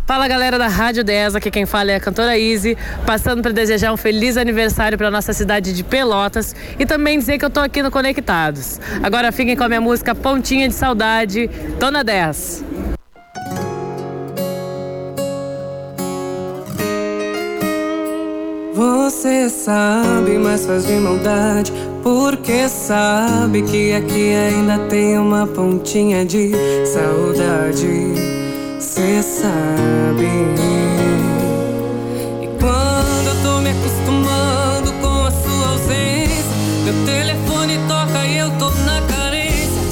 Fala 0.06 0.28
galera 0.28 0.58
da 0.58 0.68
Rádio 0.68 1.02
10, 1.02 1.36
aqui 1.36 1.50
quem 1.50 1.64
fala 1.64 1.92
é 1.92 1.96
a 1.96 2.00
cantora 2.00 2.38
Easy, 2.38 2.76
passando 3.06 3.40
para 3.40 3.52
desejar 3.52 3.90
um 3.90 3.96
feliz 3.96 4.36
aniversário 4.36 4.98
para 4.98 5.10
nossa 5.10 5.32
cidade 5.32 5.72
de 5.72 5.82
Pelotas 5.82 6.54
e 6.78 6.84
também 6.84 7.18
dizer 7.18 7.38
que 7.38 7.44
eu 7.44 7.48
tô 7.48 7.60
aqui 7.60 7.82
no 7.82 7.90
Conectados. 7.90 8.78
Agora 9.02 9.32
fiquem 9.32 9.56
com 9.56 9.64
a 9.64 9.68
minha 9.68 9.80
música 9.80 10.14
Pontinha 10.14 10.68
de 10.68 10.74
Saudade, 10.74 11.48
Dona 11.80 12.04
10. 12.04 12.64
Você 18.74 19.48
sabe, 19.48 20.36
mas 20.36 20.66
faz 20.66 20.86
de 20.86 20.92
maldade. 20.94 21.72
Porque 22.02 22.68
sabe 22.68 23.62
que 23.62 23.94
aqui 23.94 24.34
ainda 24.34 24.80
tem 24.90 25.16
uma 25.16 25.46
pontinha 25.46 26.26
de 26.26 26.52
saudade. 26.84 28.43
Cê 28.94 29.20
sabe. 29.24 30.28
E 32.40 32.46
quando 32.60 33.26
eu 33.26 33.42
tô 33.42 33.60
me 33.60 33.70
acostumando 33.70 34.92
com 35.02 35.24
a 35.24 35.30
sua 35.32 35.68
ausência, 35.70 36.54
meu 36.84 36.94
telefone 37.04 37.80
toca 37.88 38.24
e 38.24 38.38
eu 38.38 38.48
tô 38.52 38.70
na 38.70 39.02
carência. 39.08 39.82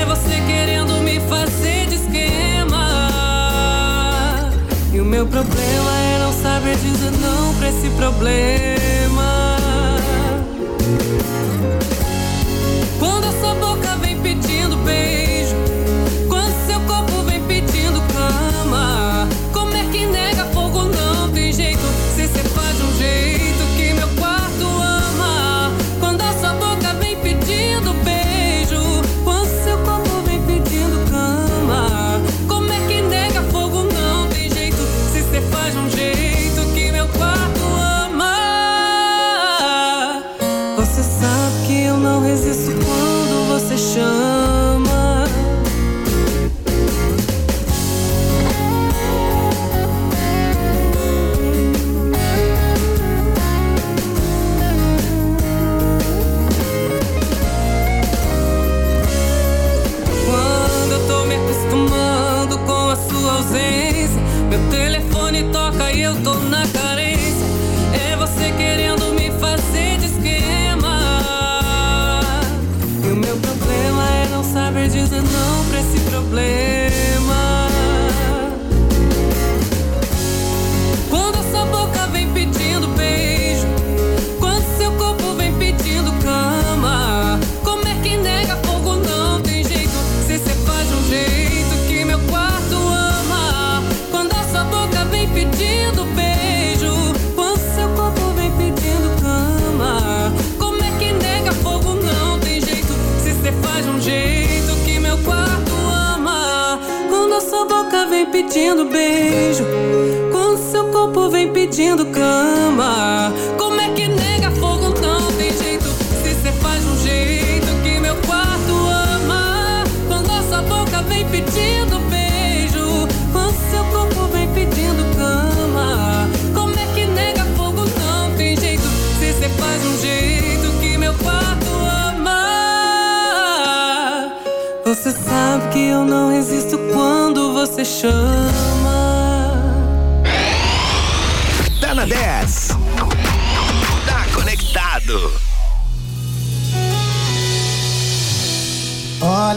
É 0.00 0.06
você 0.06 0.40
querendo 0.46 0.94
me 1.02 1.20
fazer 1.28 1.88
de 1.88 1.96
esquema. 1.96 2.88
E 4.94 4.98
o 4.98 5.04
meu 5.04 5.26
problema 5.26 5.90
é 6.14 6.18
não 6.18 6.32
saber 6.32 6.74
dizer 6.76 7.10
não 7.20 7.52
pra 7.56 7.68
esse 7.68 7.90
problema. 7.98 8.78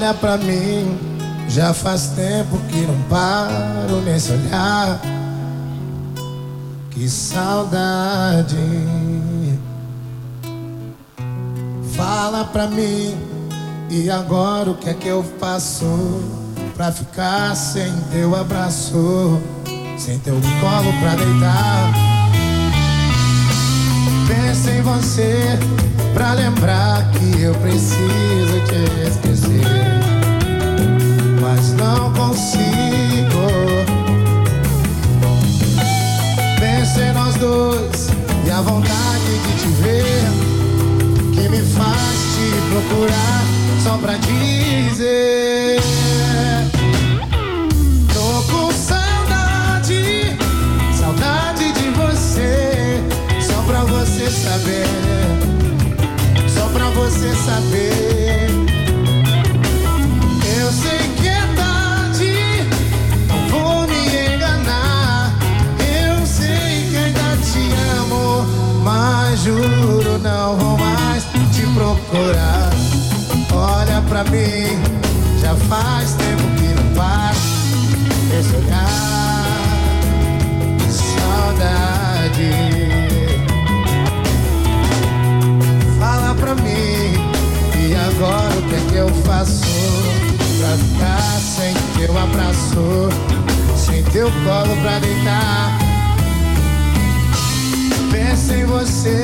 olha 0.02 0.16
pra 0.16 0.36
mim, 0.36 0.98
já 1.48 1.76
faz 1.76 2.08
tempo 2.16 2.58
que 2.70 2.78
não 2.88 3.00
paro 3.04 4.02
nesse 4.04 4.32
olhar. 4.32 5.00
Que 6.90 7.08
saudade. 7.08 8.58
Fala 11.96 12.46
pra 12.46 12.68
mim, 12.68 13.16
e 13.92 14.10
agora 14.10 14.72
o 14.72 14.76
que 14.76 14.90
é 14.90 14.94
que 14.96 15.08
eu 15.08 15.24
faço? 15.40 15.86
Pra 16.76 16.92
ficar 16.92 17.56
sem 17.56 17.94
teu 18.12 18.36
abraço, 18.36 19.40
sem 20.00 20.18
teu 20.18 20.34
colo 20.34 20.92
pra 21.00 21.16
deitar. 21.16 21.94
Pensa 24.28 24.72
em 24.72 24.82
você, 24.82 25.60
pra 26.16 26.34
lembrar 26.34 27.12
que 27.12 27.42
eu 27.42 27.54
preciso 27.56 28.66
te 28.66 29.08
esquecer 29.08 29.91
não 31.96 32.12
consigo. 32.14 33.46
Pensei 36.60 37.10
em 37.10 37.14
nós 37.14 37.36
dois 37.36 38.10
e 38.46 38.50
a 38.50 38.62
vontade 38.62 39.32
de 39.46 39.62
te 39.62 39.68
ver 39.82 40.26
que 41.34 41.50
me 41.50 41.62
faz 41.62 42.18
te 42.36 42.48
procurar 42.70 43.44
só 43.84 43.98
pra 43.98 44.14
dizer. 44.18 45.82
Tô 48.14 48.42
com 48.52 48.72
saudade, 48.72 50.38
saudade 50.98 51.72
de 51.74 51.90
você, 51.90 53.04
só 53.42 53.62
pra 53.64 53.84
você 53.84 54.30
saber, 54.30 54.88
só 56.48 56.68
pra 56.68 56.90
você 56.92 57.34
saber. 57.36 58.81
juro, 69.44 70.20
não 70.20 70.56
vou 70.56 70.78
mais 70.78 71.24
te 71.52 71.62
procurar. 71.74 72.70
Olha 73.54 74.02
pra 74.08 74.24
mim, 74.26 74.80
já 75.42 75.56
faz 75.68 76.14
tempo 76.14 76.44
que 76.58 76.74
não 76.76 76.96
passa 76.96 77.40
esse 78.40 78.56
olhar, 78.56 79.48
saudade. 80.90 82.52
Fala 86.00 86.36
pra 86.36 86.56
mim, 86.56 87.14
e 87.80 87.96
agora 87.96 88.58
o 88.58 88.62
que 88.70 88.76
é 88.76 88.80
que 88.90 88.96
eu 88.96 89.10
faço? 89.24 89.66
Pra 90.60 90.78
ficar 90.78 91.40
sem 91.40 91.74
teu 91.98 92.18
abraço, 92.18 93.10
sem 93.76 94.04
teu 94.04 94.32
colo 94.44 94.76
pra 94.84 95.00
deitar 95.00 95.91
penso 98.12 98.54
em 98.54 98.66
você 98.66 99.24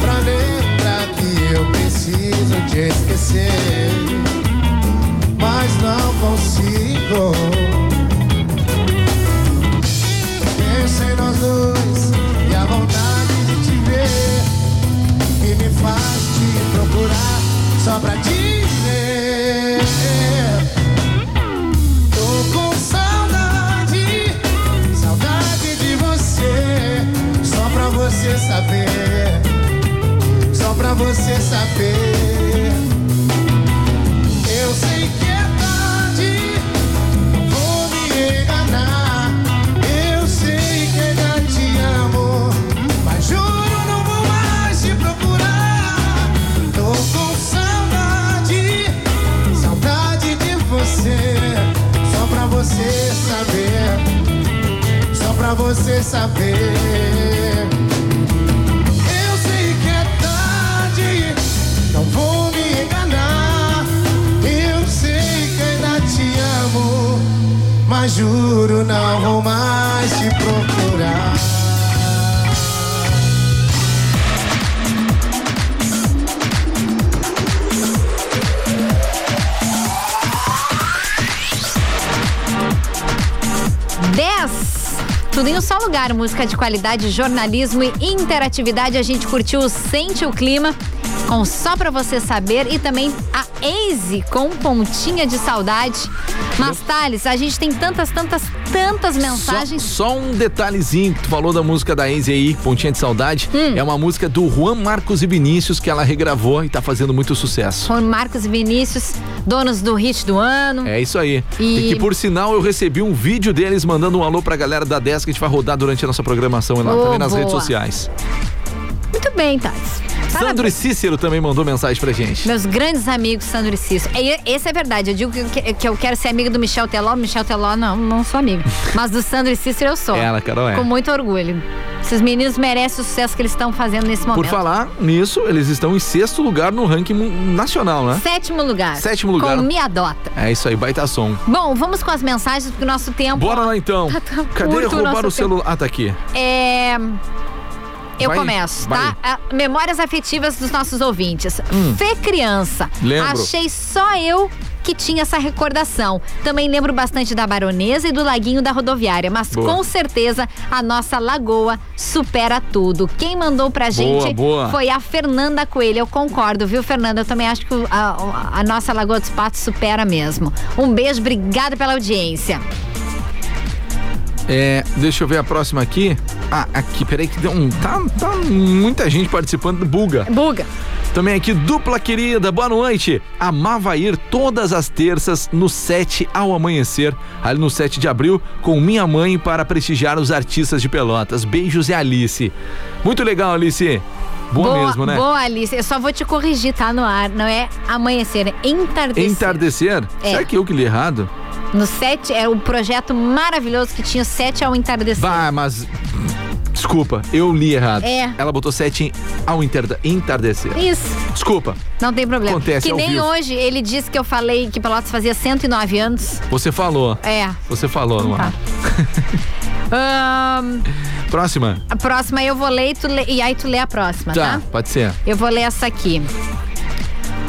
pra 0.00 0.14
lembrar 0.18 1.06
que 1.16 1.54
eu 1.54 1.66
preciso 1.72 2.54
te 2.68 2.88
esquecer, 2.88 3.90
mas 5.38 5.70
não 5.82 6.14
consigo. 6.20 7.32
Penso 10.56 11.02
em 11.02 11.16
nós 11.16 11.36
dois. 11.38 12.19
música 86.20 86.46
de 86.46 86.54
qualidade, 86.54 87.08
jornalismo 87.08 87.82
e 87.82 87.92
interatividade. 88.02 88.98
A 88.98 89.02
gente 89.02 89.26
curtiu 89.26 89.66
Sente 89.70 90.26
o 90.26 90.30
Clima 90.30 90.74
com 91.26 91.46
Só 91.46 91.78
Pra 91.78 91.90
Você 91.90 92.20
Saber 92.20 92.70
e 92.70 92.78
também 92.78 93.10
a 93.32 93.46
Easy 93.66 94.22
com 94.30 94.50
Pontinha 94.50 95.26
de 95.26 95.38
Saudade. 95.38 95.98
Mas, 96.58 96.78
Thales, 96.80 97.26
a 97.26 97.36
gente 97.36 97.58
tem 97.58 97.72
tantas, 97.72 98.10
tantas, 98.10 98.42
tantas 98.70 99.16
mensagens. 99.16 99.82
Só, 99.82 100.08
só 100.08 100.18
um 100.18 100.32
detalhezinho 100.32 101.14
que 101.14 101.22
tu 101.22 101.28
falou 101.30 101.54
da 101.54 101.62
música 101.62 101.96
da 101.96 102.10
Easy 102.10 102.32
aí, 102.32 102.54
Pontinha 102.56 102.92
de 102.92 102.98
Saudade. 102.98 103.48
Hum. 103.54 103.72
É 103.74 103.82
uma 103.82 103.96
música 103.96 104.28
do 104.28 104.46
Juan 104.50 104.74
Marcos 104.74 105.22
e 105.22 105.26
Vinícius 105.26 105.80
que 105.80 105.88
ela 105.88 106.04
regravou 106.04 106.62
e 106.62 106.68
tá 106.68 106.82
fazendo 106.82 107.14
muito 107.14 107.34
sucesso. 107.34 107.86
Juan 107.88 108.02
Marcos 108.02 108.44
e 108.44 108.48
Vinícius, 108.48 109.14
donos 109.46 109.80
do 109.82 109.94
hit 109.94 110.24
do 110.26 110.38
ano. 110.38 110.86
É 110.86 111.00
isso 111.00 111.18
aí. 111.18 111.42
E- 111.58 111.78
E... 111.78 111.88
que 111.88 111.96
por 111.96 112.14
sinal 112.14 112.52
eu 112.52 112.60
recebi 112.60 113.02
um 113.02 113.12
vídeo 113.12 113.52
deles 113.52 113.84
mandando 113.84 114.18
um 114.18 114.22
alô 114.22 114.42
pra 114.42 114.56
galera 114.56 114.84
da 114.84 114.98
10 114.98 115.24
que 115.24 115.30
a 115.30 115.32
gente 115.32 115.40
vai 115.40 115.50
rodar 115.50 115.76
durante 115.76 116.04
a 116.04 116.06
nossa 116.06 116.22
programação 116.22 116.76
e 116.78 116.82
lá 116.82 116.94
Oh, 116.94 117.02
também 117.04 117.18
nas 117.18 117.32
redes 117.32 117.50
boa. 117.50 117.60
sociais. 117.60 118.10
Muito 119.12 119.30
bem, 119.36 119.58
Thales. 119.58 119.99
Sandro 120.40 120.66
e 120.66 120.70
Cícero 120.70 121.18
também 121.18 121.40
mandou 121.40 121.64
mensagem 121.64 122.00
pra 122.00 122.12
gente. 122.12 122.46
Meus 122.48 122.64
grandes 122.66 123.06
amigos, 123.06 123.44
Sandro 123.44 123.74
e 123.74 123.76
Cícero. 123.76 124.14
Esse 124.46 124.68
é 124.68 124.72
verdade. 124.72 125.10
Eu 125.10 125.14
digo 125.16 125.48
que, 125.50 125.74
que 125.74 125.88
eu 125.88 125.96
quero 125.96 126.16
ser 126.16 126.28
amiga 126.28 126.50
do 126.50 126.58
Michel 126.58 126.88
Teló. 126.88 127.14
Michel 127.14 127.44
Teló, 127.44 127.76
não, 127.76 127.96
não 127.96 128.24
sou 128.24 128.40
amiga. 128.40 128.64
Mas 128.94 129.10
do 129.10 129.22
Sandro 129.22 129.52
e 129.52 129.56
Cícero 129.56 129.90
eu 129.90 129.96
sou. 129.96 130.16
Ela, 130.16 130.40
Carol, 130.40 130.68
é. 130.68 130.76
Com 130.76 130.84
muito 130.84 131.10
orgulho. 131.10 131.62
Esses 132.00 132.20
meninos 132.20 132.56
merecem 132.56 133.02
o 133.02 133.04
sucesso 133.04 133.36
que 133.36 133.42
eles 133.42 133.52
estão 133.52 133.72
fazendo 133.72 134.06
nesse 134.06 134.26
momento. 134.26 134.42
Por 134.42 134.46
falar 134.46 134.88
nisso, 134.98 135.40
eles 135.46 135.68
estão 135.68 135.94
em 135.94 136.00
sexto 136.00 136.42
lugar 136.42 136.72
no 136.72 136.86
ranking 136.86 137.14
nacional, 137.54 138.04
né? 138.04 138.20
Sétimo 138.22 138.62
lugar. 138.62 138.96
Sétimo 138.96 139.32
lugar. 139.32 139.56
Com 139.56 139.62
Me 139.62 139.78
Adota. 139.78 140.32
É 140.36 140.50
isso 140.50 140.66
aí, 140.68 140.74
baita 140.74 141.06
som. 141.06 141.36
Bom, 141.46 141.74
vamos 141.74 142.02
com 142.02 142.10
as 142.10 142.22
mensagens, 142.22 142.70
porque 142.70 142.84
o 142.84 142.86
nosso 142.86 143.12
tempo. 143.12 143.36
Bora 143.36 143.60
lá 143.60 143.76
então. 143.76 144.08
Tá 144.20 144.44
Cadê 144.54 144.76
o 144.76 144.88
roubar 144.88 145.12
nosso 145.12 145.26
o 145.26 145.30
celular? 145.30 145.64
Ah, 145.66 145.76
tá 145.76 145.84
aqui. 145.84 146.14
É. 146.34 146.96
Eu 148.20 148.28
Vai, 148.28 148.38
começo, 148.38 148.88
vai. 148.88 148.98
tá? 148.98 149.16
Ah, 149.22 149.38
Memórias 149.52 149.98
afetivas 149.98 150.56
dos 150.56 150.70
nossos 150.70 151.00
ouvintes. 151.00 151.60
Hum. 151.72 151.94
Fê 151.96 152.14
Criança. 152.16 152.90
Lembro. 153.02 153.32
Achei 153.32 153.68
só 153.68 154.14
eu 154.16 154.50
que 154.82 154.94
tinha 154.94 155.22
essa 155.22 155.38
recordação. 155.38 156.20
Também 156.42 156.68
lembro 156.68 156.92
bastante 156.92 157.34
da 157.34 157.46
Baronesa 157.46 158.08
e 158.08 158.12
do 158.12 158.22
Laguinho 158.24 158.62
da 158.62 158.72
Rodoviária, 158.72 159.30
mas 159.30 159.48
Boa. 159.50 159.74
com 159.76 159.84
certeza 159.84 160.48
a 160.70 160.82
nossa 160.82 161.18
lagoa 161.18 161.78
supera 161.96 162.60
tudo. 162.60 163.08
Quem 163.18 163.36
mandou 163.36 163.70
pra 163.70 163.90
gente 163.90 164.32
boa. 164.34 164.68
foi 164.70 164.88
a 164.88 164.98
Fernanda 165.00 165.66
Coelho. 165.66 165.98
Eu 165.98 166.06
concordo, 166.06 166.66
viu, 166.66 166.82
Fernanda? 166.82 167.20
Eu 167.20 167.24
também 167.26 167.46
acho 167.48 167.66
que 167.66 167.74
a, 167.90 168.16
a 168.52 168.62
nossa 168.62 168.92
Lagoa 168.92 169.20
dos 169.20 169.28
Patos 169.30 169.60
supera 169.60 170.04
mesmo. 170.04 170.52
Um 170.78 170.92
beijo, 170.92 171.20
obrigada 171.20 171.76
pela 171.76 171.92
audiência. 171.92 172.60
É, 174.52 174.82
deixa 174.96 175.22
eu 175.22 175.28
ver 175.28 175.38
a 175.38 175.44
próxima 175.44 175.80
aqui. 175.80 176.16
Ah, 176.50 176.66
aqui, 176.74 177.04
peraí 177.04 177.28
que 177.28 177.38
deu 177.38 177.52
um. 177.52 177.70
Tá, 177.70 178.02
tá 178.18 178.32
muita 178.38 179.08
gente 179.08 179.28
participando 179.28 179.78
do 179.78 179.86
Buga. 179.86 180.26
Buga. 180.28 180.66
Também 181.14 181.36
aqui, 181.36 181.54
dupla 181.54 182.00
querida, 182.00 182.50
boa 182.50 182.68
noite. 182.68 183.22
Amava 183.38 183.96
ir 183.96 184.16
todas 184.16 184.72
as 184.72 184.88
terças 184.88 185.48
no 185.52 185.68
7 185.68 186.28
ao 186.34 186.52
amanhecer, 186.52 187.14
ali 187.44 187.60
no 187.60 187.70
7 187.70 188.00
de 188.00 188.08
abril, 188.08 188.42
com 188.60 188.80
minha 188.80 189.06
mãe 189.06 189.38
para 189.38 189.64
prestigiar 189.64 190.18
os 190.18 190.32
artistas 190.32 190.82
de 190.82 190.88
Pelotas. 190.88 191.44
Beijos 191.44 191.88
e 191.88 191.94
Alice. 191.94 192.52
Muito 193.04 193.22
legal, 193.22 193.52
Alice. 193.52 194.02
Boa, 194.52 194.86
mesmo, 194.86 195.06
né? 195.06 195.16
Boa, 195.16 195.38
Alice. 195.38 195.74
Eu 195.74 195.82
só 195.84 195.98
vou 195.98 196.12
te 196.12 196.24
corrigir, 196.24 196.72
tá 196.74 196.92
no 196.92 197.02
ar. 197.04 197.28
Não 197.28 197.44
é 197.44 197.68
amanhecer, 197.88 198.48
é 198.48 198.54
entardecer. 198.68 199.30
Entardecer? 199.30 200.04
É. 200.22 200.30
Será 200.30 200.44
que 200.44 200.56
eu 200.56 200.64
que 200.64 200.72
li 200.72 200.84
errado? 200.84 201.28
No 201.72 201.86
set, 201.86 202.32
era 202.32 202.50
um 202.50 202.58
projeto 202.58 203.14
maravilhoso 203.14 203.94
que 203.94 204.02
tinha 204.02 204.24
sete 204.24 204.64
ao 204.64 204.74
entardecer. 204.74 205.20
Bah, 205.22 205.50
mas. 205.52 205.86
Desculpa, 206.72 207.20
eu 207.32 207.52
li 207.52 207.74
errado. 207.74 208.04
É. 208.04 208.32
Ela 208.38 208.50
botou 208.50 208.72
7 208.72 209.12
ao 209.46 209.62
entarde- 209.62 209.96
entardecer. 210.02 210.76
Isso, 210.78 211.02
Desculpa, 211.34 211.76
não 212.00 212.10
tem 212.10 212.26
problema. 212.26 212.56
Acontece 212.56 212.86
que 212.88 212.94
nem 212.94 213.10
vivo. 213.10 213.22
hoje 213.26 213.52
ele 213.52 213.82
disse 213.82 214.10
que 214.10 214.18
eu 214.18 214.24
falei 214.24 214.70
que 214.70 214.80
Pelotas 214.80 215.10
fazia 215.10 215.34
109 215.34 215.98
anos. 215.98 216.40
você 216.50 216.72
falou. 216.72 217.18
É. 217.22 217.50
Você 217.68 217.86
falou, 217.86 218.24
não 218.24 218.34
é? 218.36 218.52
Ahn, 219.92 220.80
Próxima. 221.30 221.78
a 221.88 221.96
próxima 221.96 222.42
eu 222.42 222.56
vou 222.56 222.68
ler 222.68 222.90
e, 222.90 222.94
tu 222.94 223.06
lê- 223.08 223.24
e 223.28 223.40
aí 223.40 223.54
tu 223.54 223.68
lê 223.68 223.78
a 223.78 223.86
próxima, 223.86 224.32
tá? 224.34 224.54
Tá, 224.54 224.60
pode 224.72 224.88
ser. 224.88 225.12
Eu 225.26 225.36
vou 225.36 225.48
ler 225.48 225.60
essa 225.62 225.86
aqui. 225.86 226.20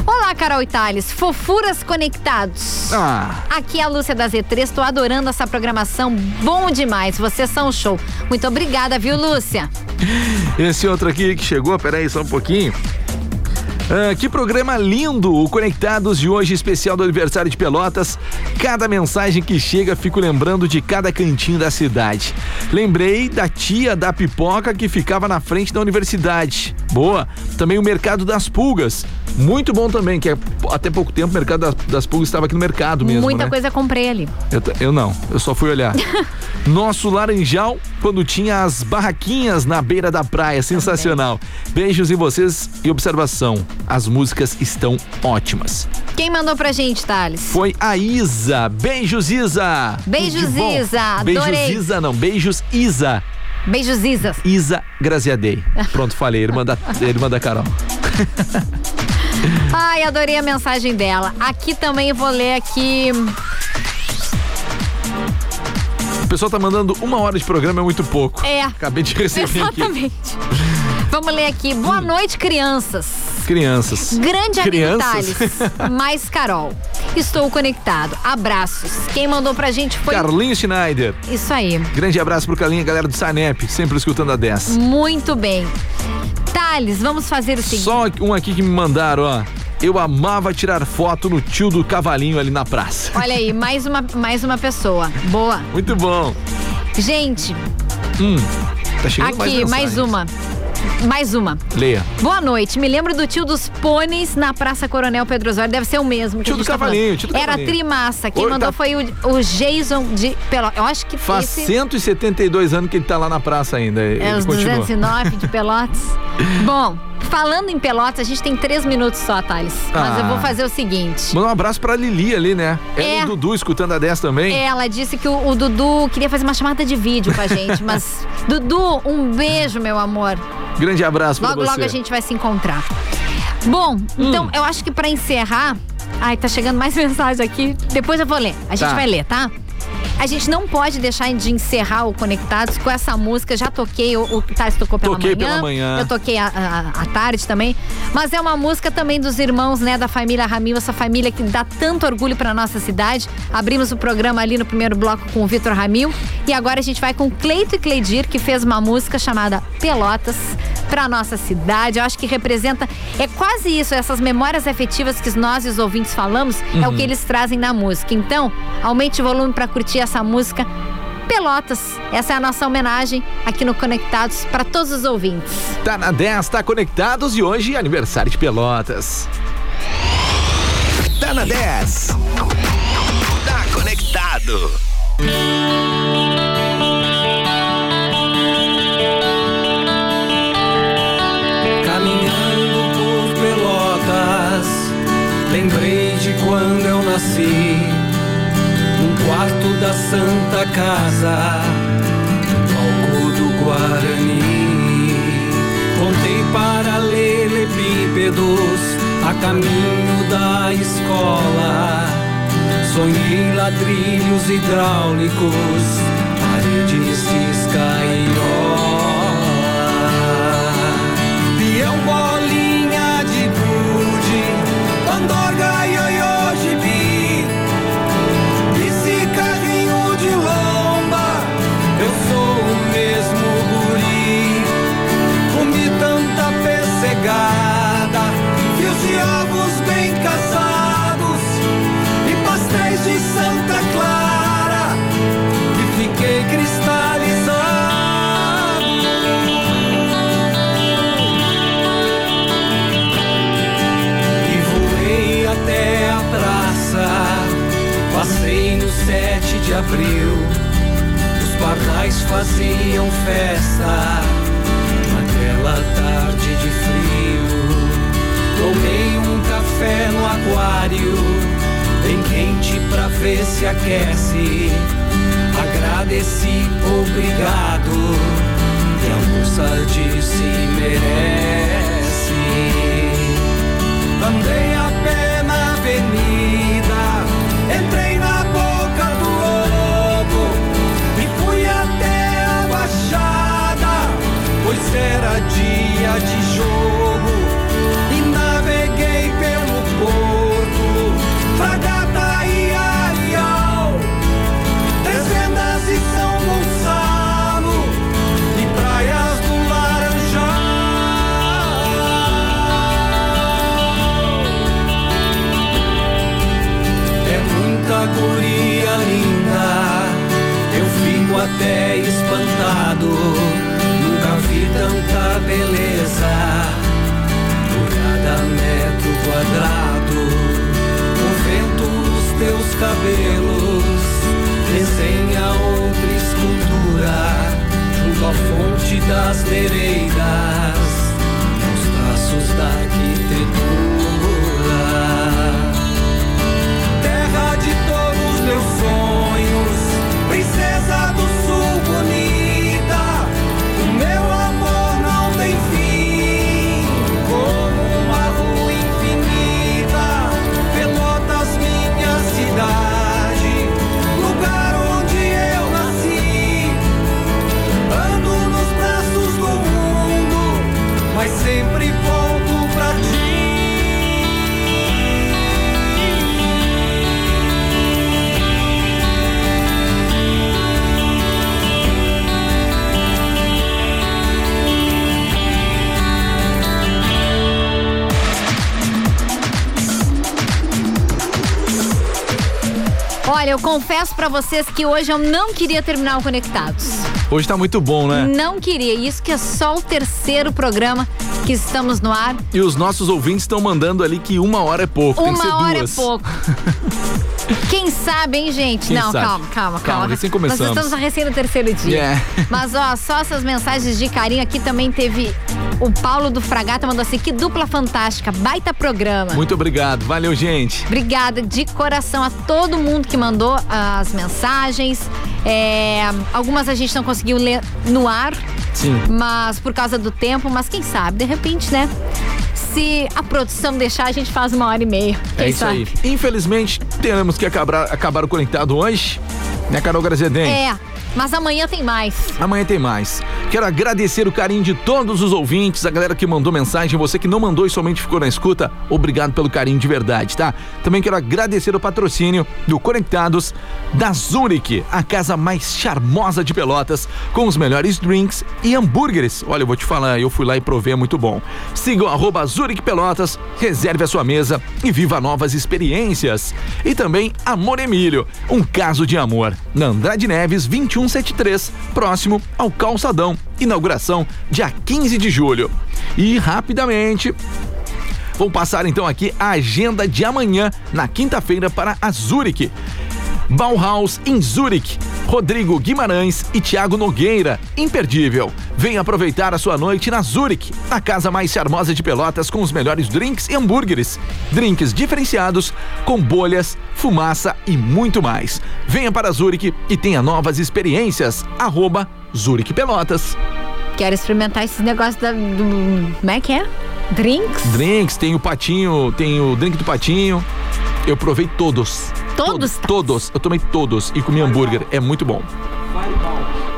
Olá, 0.06 0.34
Carol 0.36 0.66
Thales. 0.66 1.12
Fofuras 1.12 1.84
conectados. 1.84 2.92
Ah. 2.94 3.44
Aqui 3.50 3.80
é 3.80 3.84
a 3.84 3.88
Lúcia 3.88 4.14
da 4.16 4.28
Z3, 4.30 4.70
tô 4.74 4.82
adorando 4.82 5.30
essa 5.30 5.46
programação, 5.48 6.14
bom 6.44 6.70
demais, 6.72 7.18
vocês 7.18 7.50
são 7.50 7.70
um 7.70 7.72
show. 7.72 8.00
Muito 8.30 8.48
obrigada, 8.48 8.98
viu, 9.00 9.16
Lúcia? 9.16 9.70
Esse 10.58 10.88
outro 10.88 11.10
aqui 11.10 11.36
que 11.36 11.44
chegou, 11.44 11.78
peraí 11.80 12.10
só 12.10 12.22
um 12.22 12.26
pouquinho. 12.26 12.74
Ah, 13.90 14.16
que 14.16 14.30
programa 14.30 14.78
lindo! 14.78 15.34
O 15.34 15.50
Conectados 15.50 16.20
de 16.20 16.30
hoje, 16.30 16.54
especial 16.54 16.96
do 16.96 17.04
aniversário 17.04 17.50
de 17.50 17.58
Pelotas. 17.58 18.18
Cada 18.60 18.88
mensagem 18.88 19.42
que 19.42 19.60
chega, 19.60 19.96
fico 19.96 20.20
lembrando 20.20 20.68
de 20.68 20.82
cada 20.82 21.12
cantinho 21.12 21.60
da 21.60 21.72
cidade. 21.72 22.34
Lembrei 22.72 23.28
da 23.28 23.50
tia 23.50 23.96
da 23.96 24.14
pipoca 24.14 24.74
que 24.74 24.88
ficava 24.88 25.28
na 25.28 25.40
frente 25.40 25.74
da 25.74 25.82
universidade. 25.82 26.76
Boa! 26.92 27.28
Também 27.58 27.78
o 27.78 27.84
Mercado 27.84 28.24
das 28.24 28.48
Pulgas. 28.48 29.06
Muito 29.38 29.74
bom 29.74 29.90
também, 29.90 30.20
que 30.20 30.30
é- 30.30 30.38
até 30.72 30.90
pouco 30.90 31.12
tempo 31.12 31.30
o 31.30 31.34
Mercado 31.34 31.62
das, 31.62 31.76
das 31.88 32.06
Pulgas 32.06 32.28
estava 32.30 32.46
aqui 32.46 32.54
no 32.54 32.60
mercado 32.60 33.06
mesmo. 33.06 33.22
Muita 33.22 33.46
né? 33.46 33.50
coisa 33.50 33.72
comprei 33.72 34.10
ali. 34.10 34.30
Eu, 34.52 34.62
eu 34.80 34.92
não, 34.92 35.16
eu 35.30 35.40
só 35.40 35.56
fui 35.56 35.70
olhar. 35.70 35.96
Nosso 36.68 37.10
laranjal, 37.10 37.80
quando 38.02 38.24
tinha 38.24 38.64
as 38.64 38.84
barraquinhas 38.84 39.66
na 39.66 39.82
beira 39.82 40.12
da 40.12 40.24
praia, 40.24 40.62
sensacional. 40.62 41.40
Beijos 41.70 42.12
em 42.12 42.16
vocês 42.16 42.70
e 42.84 42.92
observação, 42.92 43.66
as 43.88 44.08
músicas 44.08 44.56
estão 44.62 44.98
ótimas. 45.24 45.88
Quem 46.16 46.30
mandou 46.30 46.56
pra 46.56 46.72
gente, 46.72 47.04
Thales? 47.06 47.42
Foi 47.42 47.76
a 47.80 47.98
Isa. 47.98 48.70
Beijos, 48.70 49.32
Isa. 49.32 49.98
Beijos? 50.06 50.44
Isa. 50.44 51.24
Beijos, 51.24 51.44
Adorei. 51.44 51.74
Isa, 51.74 52.02
não. 52.02 52.14
Beijos, 52.14 52.64
Isa. 52.72 53.24
Beijos, 53.66 54.04
Isas. 54.04 54.38
Isa 54.44 54.84
Graziadei. 55.00 55.64
Pronto, 55.92 56.16
falei, 56.16 56.42
irmã 56.42 56.66
da, 56.66 56.78
irmã 57.02 57.30
da 57.30 57.40
Carol. 57.40 57.64
Ai, 59.74 60.04
adorei 60.04 60.38
a 60.38 60.42
mensagem 60.42 60.96
dela. 60.96 61.34
Aqui 61.40 61.74
também 61.76 62.14
vou 62.14 62.30
ler 62.30 62.56
aqui. 62.56 63.12
O 66.24 66.28
pessoal 66.28 66.50
tá 66.50 66.60
mandando 66.60 66.96
uma 67.02 67.20
hora 67.20 67.38
de 67.38 67.44
programa, 67.44 67.82
é 67.82 67.84
muito 67.84 68.04
pouco. 68.04 68.46
É. 68.46 68.62
Acabei 68.64 69.04
de 69.04 69.14
receber 69.14 69.62
aqui. 69.64 69.82
Exatamente. 69.82 70.38
Vamos 71.10 71.34
ler 71.34 71.48
aqui. 71.48 71.74
Boa 71.74 72.00
noite, 72.00 72.38
crianças. 72.38 73.06
Crianças. 73.46 74.18
Grande 74.18 74.62
Crianças. 74.62 75.36
Mais 75.92 76.30
Carol. 76.30 76.72
Estou 77.18 77.50
conectado. 77.52 78.18
Abraços. 78.24 78.92
Quem 79.14 79.28
mandou 79.28 79.54
pra 79.54 79.72
gente 79.72 79.98
foi. 79.98 80.14
Carlinhos 80.14 80.60
Schneider. 80.60 81.14
Isso 81.30 81.54
aí. 81.54 81.78
Grande 81.94 82.18
abraço 82.18 82.46
pro 82.46 82.56
Carlinho, 82.56 82.86
galera 82.86 83.08
do 83.08 83.16
Sanep, 83.16 83.68
sempre 83.68 83.98
escutando 83.98 84.32
a 84.32 84.38
10. 84.38 84.78
Muito 84.78 85.36
bem. 85.36 85.68
Thales, 86.54 87.00
vamos 87.00 87.28
fazer 87.28 87.58
o 87.58 87.64
seguinte. 87.64 87.84
Só 87.84 88.06
um 88.22 88.34
aqui 88.34 88.54
que 88.54 88.62
me 88.62 88.70
mandaram, 88.70 89.24
ó. 89.24 89.44
Eu 89.82 89.98
amava 89.98 90.54
tirar 90.54 90.86
foto 90.86 91.28
no 91.30 91.42
tio 91.42 91.70
do 91.70 91.84
cavalinho 91.84 92.38
ali 92.40 92.52
na 92.52 92.64
praça. 92.64 93.12
Olha 93.16 93.34
aí, 93.34 93.52
mais 93.52 93.86
uma, 93.88 94.06
mais 94.16 94.44
uma 94.44 94.58
pessoa. 94.58 95.12
Boa. 95.32 95.58
Muito 95.74 95.96
bom. 95.96 96.36
Gente, 96.98 97.56
Hum, 98.20 98.36
tá 99.02 99.10
chegando 99.10 99.38
mais 99.38 99.52
aqui, 99.52 99.66
mais, 99.66 99.96
mensagens. 99.96 99.98
uma. 99.98 100.26
Mais 101.08 101.34
uma. 101.34 101.58
Leia. 101.76 102.04
Boa 102.22 102.40
noite. 102.42 102.80
Me 102.80 102.88
lembro 102.88 103.16
do 103.16 103.26
tio 103.28 103.44
dos 103.46 103.70
pôneis 103.82 104.36
na 104.36 104.54
Praça 104.54 104.88
Coronel 104.88 105.26
Pedro 105.26 105.50
Osório. 105.50 105.72
Deve 105.72 105.86
ser 105.86 106.00
o 106.00 106.04
mesmo. 106.04 106.44
Tio 106.44 106.56
do 106.58 106.64
tá 106.64 106.74
cavalinho, 106.74 107.18
tio 107.18 107.28
do 107.30 107.36
Era 107.36 107.46
cavalinho. 107.54 107.68
trimassa. 107.68 108.30
Quem 108.32 108.44
Oi, 108.46 108.50
mandou 108.52 108.68
tá- 108.70 108.72
foi 108.74 108.96
o, 108.96 109.00
o 109.30 109.42
Jason 109.42 110.04
de 110.14 110.36
Pelotas. 110.50 110.78
Eu 110.78 110.84
acho 110.86 111.06
que 111.06 111.18
Faz 111.18 111.46
esse 111.46 111.66
172 111.66 112.74
anos 112.74 112.90
que 112.90 112.98
ele 112.98 113.06
tá 113.06 113.18
lá 113.18 113.28
na 113.30 113.40
praça 113.40 113.78
ainda. 113.78 114.02
é 114.02 114.14
ele 114.14 114.34
os 114.38 114.46
continua. 114.46 114.78
209 114.78 115.30
de 115.38 115.48
Pelotas. 115.50 116.02
Bom, 116.66 116.98
falando 117.30 117.70
em 117.70 117.80
Pelotas, 117.80 118.20
a 118.20 118.24
gente 118.24 118.42
tem 118.44 118.56
três 118.58 118.86
minutos 118.86 119.20
só, 119.20 119.42
Thales. 119.42 119.74
Mas 119.94 120.18
Ah. 120.18 120.20
eu 120.20 120.26
vou 120.26 120.40
fazer 120.40 120.64
o 120.64 120.70
seguinte. 120.70 121.34
Manda 121.34 121.48
um 121.48 121.52
abraço 121.52 121.80
pra 121.80 121.96
Lili 121.96 122.36
ali, 122.36 122.54
né? 122.56 122.78
Ela 122.96 123.06
É. 123.08 123.20
e 123.22 123.24
o 123.24 123.28
Dudu 123.28 123.56
escutando 123.56 123.94
a 123.94 124.00
10 124.00 124.20
também. 124.20 124.54
Ela 124.56 124.88
disse 124.88 125.18
que 125.18 125.28
o, 125.28 125.48
o 125.48 125.56
Dudu 125.56 126.10
queria 126.12 126.30
fazer 126.30 126.44
uma 126.44 126.54
chamada 126.54 126.84
de 126.86 126.96
vídeo 126.96 127.34
com 127.34 127.42
a 127.42 127.48
gente, 127.48 127.82
mas 127.84 128.28
Dudu, 128.48 129.02
um 129.06 129.32
beijo, 129.32 129.80
meu 129.80 129.98
amor. 129.98 130.38
Grande 130.78 131.04
abraço 131.04 131.40
pra 131.40 131.50
Logo, 131.50 131.62
você. 131.62 131.72
logo 131.72 131.84
a 131.84 131.88
gente 131.88 132.10
vai 132.10 132.22
se 132.22 132.34
encontrar. 132.34 132.84
Bom, 133.66 133.98
então 134.18 134.46
Hum. 134.46 134.50
eu 134.54 134.64
acho 134.64 134.84
que 134.84 134.92
pra 134.92 135.08
encerrar. 135.08 135.78
Ai, 136.20 136.36
tá 136.36 136.48
chegando 136.48 136.78
mais 136.78 136.94
mensagem 136.98 137.46
aqui. 137.46 137.76
Depois 137.94 138.20
eu 138.20 138.26
vou 138.26 138.38
ler. 138.38 138.56
A 138.70 138.76
gente 138.76 138.90
Tá. 138.90 138.96
vai 138.96 139.06
ler, 139.08 139.24
tá? 139.26 139.50
A 140.22 140.28
gente 140.28 140.48
não 140.52 140.68
pode 140.68 141.00
deixar 141.00 141.34
de 141.34 141.52
encerrar 141.52 142.06
o 142.06 142.14
Conectados 142.14 142.78
com 142.78 142.92
essa 142.92 143.18
música. 143.18 143.58
Já 143.58 143.72
toquei, 143.72 144.16
o, 144.16 144.22
o 144.38 144.42
Thales 144.44 144.76
tocou 144.76 145.00
pela 145.00 145.16
Toquei 145.16 145.36
manhã. 145.36 145.48
pela 145.50 145.62
manhã. 145.64 145.98
Eu 146.00 146.06
toquei 146.06 146.38
à 146.38 147.08
tarde 147.12 147.48
também. 147.48 147.76
Mas 148.14 148.32
é 148.32 148.40
uma 148.40 148.56
música 148.56 148.92
também 148.92 149.20
dos 149.20 149.40
irmãos, 149.40 149.80
né, 149.80 149.98
da 149.98 150.08
família 150.08 150.46
Ramil, 150.46 150.78
essa 150.78 150.94
família 150.94 151.32
que 151.32 151.42
dá 151.42 151.66
tanto 151.66 152.06
orgulho 152.06 152.36
pra 152.36 152.54
nossa 152.54 152.80
cidade. 152.80 153.28
Abrimos 153.52 153.92
o 153.92 153.98
programa 153.98 154.42
ali 154.44 154.60
no 154.60 154.66
primeiro 154.66 154.96
bloco 154.96 155.24
com 155.34 155.44
o 155.44 155.48
Vitor 155.48 155.74
Ramil. 155.74 156.14
E 156.48 156.54
agora 156.54 156.80
a 156.82 156.84
gente 156.84 157.02
vai 157.02 157.16
com 157.16 157.32
Cleito 157.32 157.76
e 157.76 157.80
Cleidir, 157.80 158.28
que 158.30 158.38
fez 158.38 158.64
uma 158.64 158.80
música 158.80 159.18
chamada 159.18 159.64
Pelotas. 159.80 160.36
pra 160.88 161.08
nossa 161.08 161.38
cidade. 161.38 161.98
Eu 162.00 162.04
acho 162.06 162.20
que 162.20 162.28
representa, 162.28 162.88
é 163.18 163.26
quase 163.26 163.70
isso, 163.70 163.94
essas 163.96 164.20
memórias 164.20 164.68
afetivas 164.68 165.22
que 165.22 165.32
nós 165.40 165.66
e 165.66 165.70
os 165.70 165.80
ouvintes 165.80 166.14
falamos, 166.14 166.58
é 166.76 166.86
o 166.86 166.90
Uhum. 166.92 166.96
que 166.98 167.02
eles 167.02 167.24
trazem 167.24 167.58
na 167.58 167.72
música. 167.72 168.14
Então, 168.14 168.52
aumente 168.84 169.22
o 169.22 169.24
volume 169.24 169.54
pra 169.54 169.70
curtir 169.70 170.00
essa 170.00 170.11
música. 170.20 170.66
Pelotas, 171.28 171.98
essa 172.12 172.34
é 172.34 172.36
a 172.36 172.40
nossa 172.40 172.68
homenagem 172.68 173.24
aqui 173.46 173.64
no 173.64 173.74
Conectados 173.74 174.46
para 174.52 174.66
todos 174.66 174.92
os 174.92 175.06
ouvintes. 175.06 175.52
Tá 175.84 175.98
na 175.98 176.12
10, 176.12 176.50
tá 176.50 176.62
conectados 176.62 177.38
e 177.38 177.42
hoje 177.42 177.76
é 177.76 177.80
aniversário 177.80 178.30
de 178.30 178.38
Pelotas. 178.38 179.30
Tá 181.22 181.34
na 181.34 181.46
10. 181.46 182.08
Tá 183.46 183.66
conectado. 183.74 184.72
Caminhando 191.86 192.80
por 192.98 193.42
Pelotas, 193.42 194.68
lembrei 195.52 196.16
de 196.18 196.34
quando 196.44 196.86
eu 196.86 197.02
nasci. 197.04 197.91
Quarto 199.32 199.72
da 199.80 199.94
Santa 199.94 200.66
Casa, 200.76 201.62
palco 202.68 203.32
do 203.32 203.48
Guarani. 203.64 205.16
Contei 205.98 206.44
paralelepípedos 206.52 208.82
a 209.26 209.34
caminho 209.36 210.30
da 210.30 210.74
escola. 210.74 212.06
Sonhei 212.94 213.54
ladrilhos 213.56 214.50
hidráulicos, 214.50 215.84
paredes 216.42 217.30
de 217.30 217.52
escaiola. 217.52 218.71
Confesso 393.62 394.16
pra 394.16 394.28
vocês 394.28 394.66
que 394.68 394.86
hoje 394.86 395.12
eu 395.12 395.18
não 395.18 395.54
queria 395.54 395.82
terminar 395.82 396.18
o 396.18 396.24
Conectados. 396.24 396.90
Hoje 397.30 397.48
tá 397.48 397.56
muito 397.56 397.80
bom, 397.80 398.08
né? 398.08 398.26
Não 398.28 398.60
queria. 398.60 398.94
Isso 398.94 399.22
que 399.22 399.32
é 399.32 399.38
só 399.38 399.76
o 399.76 399.82
terceiro 399.82 400.52
programa 400.52 401.08
que 401.46 401.54
estamos 401.54 402.02
no 402.02 402.12
ar. 402.12 402.36
E 402.54 402.60
os 402.60 402.76
nossos 402.76 403.08
ouvintes 403.10 403.44
estão 403.44 403.62
mandando 403.62 404.04
ali 404.04 404.20
que 404.20 404.40
uma 404.40 404.62
hora 404.64 404.84
é 404.84 404.88
pouco, 404.88 405.24
Uma 405.24 405.58
hora 405.58 405.80
duas. 405.80 405.92
é 405.92 405.96
pouco. 406.02 406.26
Quem 407.70 407.90
sabe, 407.90 408.38
hein, 408.38 408.52
gente? 408.52 408.88
Quem 408.88 408.96
não, 408.98 409.12
sabe? 409.12 409.26
calma, 409.26 409.46
calma, 409.48 409.80
Calma, 409.80 409.80
calma. 409.80 410.08
recém 410.08 410.30
começamos. 410.30 410.60
Nós 410.76 410.86
estamos 410.86 411.00
recém 411.00 411.26
no 411.26 411.32
terceiro 411.32 411.74
dia. 411.74 411.92
Yeah. 411.98 412.22
Mas, 412.50 412.74
ó, 412.76 412.96
só 412.96 413.20
essas 413.20 413.44
mensagens 413.44 413.98
de 413.98 414.08
carinho 414.10 414.42
aqui 414.44 414.60
também 414.60 414.92
teve. 414.92 415.34
O 415.82 415.92
Paulo 415.92 416.30
do 416.30 416.40
Fragata 416.40 416.86
mandou 416.86 417.02
assim: 417.02 417.18
que 417.18 417.32
dupla 417.32 417.66
fantástica, 417.66 418.32
baita 418.32 418.72
programa. 418.72 419.34
Muito 419.34 419.56
obrigado, 419.56 420.06
valeu, 420.06 420.36
gente. 420.36 420.86
Obrigada 420.86 421.42
de 421.42 421.66
coração 421.66 422.24
a 422.24 422.30
todo 422.30 422.78
mundo 422.78 423.08
que 423.08 423.18
mandou 423.18 423.58
as 423.68 424.14
mensagens. 424.14 425.10
É, 425.44 426.04
algumas 426.32 426.70
a 426.70 426.76
gente 426.76 426.94
não 426.94 427.04
conseguiu 427.04 427.36
ler 427.38 427.62
no 427.88 428.08
ar, 428.08 428.32
Sim. 428.76 428.94
mas 429.10 429.60
por 429.60 429.74
causa 429.74 429.98
do 429.98 430.12
tempo, 430.12 430.52
mas 430.52 430.70
quem 430.70 430.84
sabe, 430.84 431.18
de 431.18 431.26
repente, 431.26 431.72
né? 431.74 431.90
Se 432.54 433.08
a 433.16 433.24
produção 433.24 433.76
deixar, 433.76 434.06
a 434.06 434.12
gente 434.12 434.32
faz 434.32 434.54
uma 434.54 434.68
hora 434.68 434.84
e 434.84 434.86
meia. 434.86 435.20
É 435.36 435.50
isso 435.50 435.60
sabe? 435.60 435.88
aí. 436.04 436.12
Infelizmente, 436.12 436.80
teremos 437.02 437.40
que 437.40 437.46
acabar, 437.46 437.86
acabar 437.86 438.24
o 438.24 438.28
conectado 438.28 438.78
hoje, 438.78 439.20
né, 439.72 439.82
Carol 439.82 440.02
Grazedem? 440.02 440.50
É, 440.50 440.76
Mas 441.16 441.34
amanhã 441.34 441.68
tem 441.68 441.84
mais. 441.84 442.16
Amanhã 442.40 442.64
tem 442.64 442.80
mais. 442.80 443.22
Quero 443.50 443.66
agradecer 443.66 444.28
o 444.28 444.32
carinho 444.32 444.64
de 444.64 444.74
todos 444.74 445.22
os 445.22 445.34
ouvintes, 445.34 445.86
a 445.86 445.90
galera 445.90 446.16
que 446.16 446.26
mandou 446.26 446.54
mensagem, 446.54 446.98
você 446.98 447.20
que 447.20 447.28
não 447.28 447.40
mandou 447.40 447.66
e 447.66 447.70
somente 447.70 448.02
ficou 448.02 448.20
na 448.20 448.28
escuta, 448.28 448.72
obrigado 448.90 449.34
pelo 449.34 449.50
carinho 449.50 449.78
de 449.78 449.88
verdade, 449.88 450.38
tá? 450.38 450.54
Também 450.84 451.02
quero 451.02 451.16
agradecer 451.16 451.76
o 451.76 451.80
patrocínio 451.80 452.48
do 452.66 452.80
Conectados 452.80 453.54
da 453.94 454.14
Zurich, 454.14 454.86
a 454.90 455.04
casa 455.04 455.36
mais 455.36 455.76
charmosa 455.76 456.44
de 456.44 456.54
Pelotas, 456.54 457.10
com 457.34 457.46
os 457.46 457.58
melhores 457.58 458.00
drinks 458.00 458.46
e 458.64 458.74
hambúrgueres. 458.74 459.44
Olha, 459.46 459.64
eu 459.64 459.68
vou 459.68 459.76
te 459.76 459.84
falar, 459.84 460.20
eu 460.20 460.30
fui 460.30 460.46
lá 460.46 460.56
e 460.56 460.62
provei, 460.62 460.94
é 460.94 460.96
muito 460.96 461.18
bom. 461.18 461.42
Siga 461.76 462.06
o 462.06 462.48
Zurich 462.48 462.82
Pelotas, 462.82 463.38
reserve 463.60 464.04
a 464.04 464.08
sua 464.08 464.24
mesa 464.24 464.62
e 464.82 464.92
viva 464.92 465.20
novas 465.20 465.54
experiências. 465.54 466.56
E 466.86 466.96
também 466.96 467.34
Amor 467.46 467.80
Emílio, 467.80 468.26
um 468.50 468.64
caso 468.64 469.06
de 469.06 469.18
amor, 469.18 469.56
na 469.76 469.88
Andrade 469.88 470.28
Neves 470.28 470.66
2173, 471.08 471.72
próximo 471.94 472.42
ao 472.58 472.70
Calçadão. 472.70 473.38
Inauguração 473.60 474.26
dia 474.50 474.72
15 474.86 475.18
de 475.18 475.30
julho. 475.30 475.72
E 476.18 476.38
rapidamente, 476.38 477.34
Vou 478.38 478.50
passar 478.50 478.88
então 478.88 479.06
aqui 479.06 479.32
a 479.40 479.52
agenda 479.52 480.08
de 480.08 480.26
amanhã, 480.26 480.72
na 480.92 481.08
quinta-feira, 481.08 481.70
para 481.70 481.96
a 482.02 482.10
Zurich. 482.10 482.72
Bauhaus 483.48 484.20
em 484.26 484.42
Zurich. 484.42 484.98
Rodrigo 485.32 485.80
Guimarães 485.80 486.46
e 486.54 486.60
Tiago 486.60 486.98
Nogueira. 486.98 487.58
Imperdível. 487.78 488.52
Venha 488.76 489.00
aproveitar 489.00 489.54
a 489.54 489.58
sua 489.58 489.78
noite 489.78 490.12
na 490.12 490.22
Zurich, 490.22 490.74
a 490.90 491.00
casa 491.00 491.32
mais 491.32 491.50
charmosa 491.50 491.94
de 491.94 492.04
Pelotas 492.04 492.50
com 492.50 492.62
os 492.62 492.70
melhores 492.70 493.08
drinks 493.08 493.48
e 493.48 493.56
hambúrgueres. 493.56 494.20
Drinks 494.52 494.94
diferenciados, 494.94 495.74
com 496.04 496.22
bolhas, 496.22 496.78
fumaça 496.96 497.56
e 497.66 497.78
muito 497.78 498.22
mais. 498.22 498.62
Venha 498.86 499.10
para 499.10 499.32
Zurich 499.32 499.74
e 499.90 499.96
tenha 499.96 500.22
novas 500.22 500.60
experiências. 500.60 501.46
Arroba 501.58 502.10
Zurich 502.36 502.74
Pelotas. 502.74 503.38
Quero 503.96 504.14
experimentar 504.14 504.66
esses 504.66 504.82
negócios 504.82 505.16
da, 505.16 505.32
do. 505.32 506.14
Como 506.20 506.30
é 506.30 506.42
que 506.42 506.52
é? 506.52 506.68
Drinks? 507.12 507.64
Drinks, 507.72 508.18
tem 508.18 508.36
o 508.36 508.40
patinho, 508.40 509.14
tem 509.14 509.40
o 509.40 509.56
drink 509.56 509.78
do 509.78 509.86
patinho. 509.86 510.44
Eu 511.08 511.16
provei 511.16 511.50
todos. 511.58 512.12
Todos? 512.36 512.78
Todos. 512.78 513.32
Eu 513.34 513.40
tomei 513.40 513.60
todos 513.60 514.12
e 514.16 514.22
comi 514.22 514.42
hambúrguer. 514.42 514.86
É 514.92 515.00
muito 515.00 515.26
bom. 515.26 515.42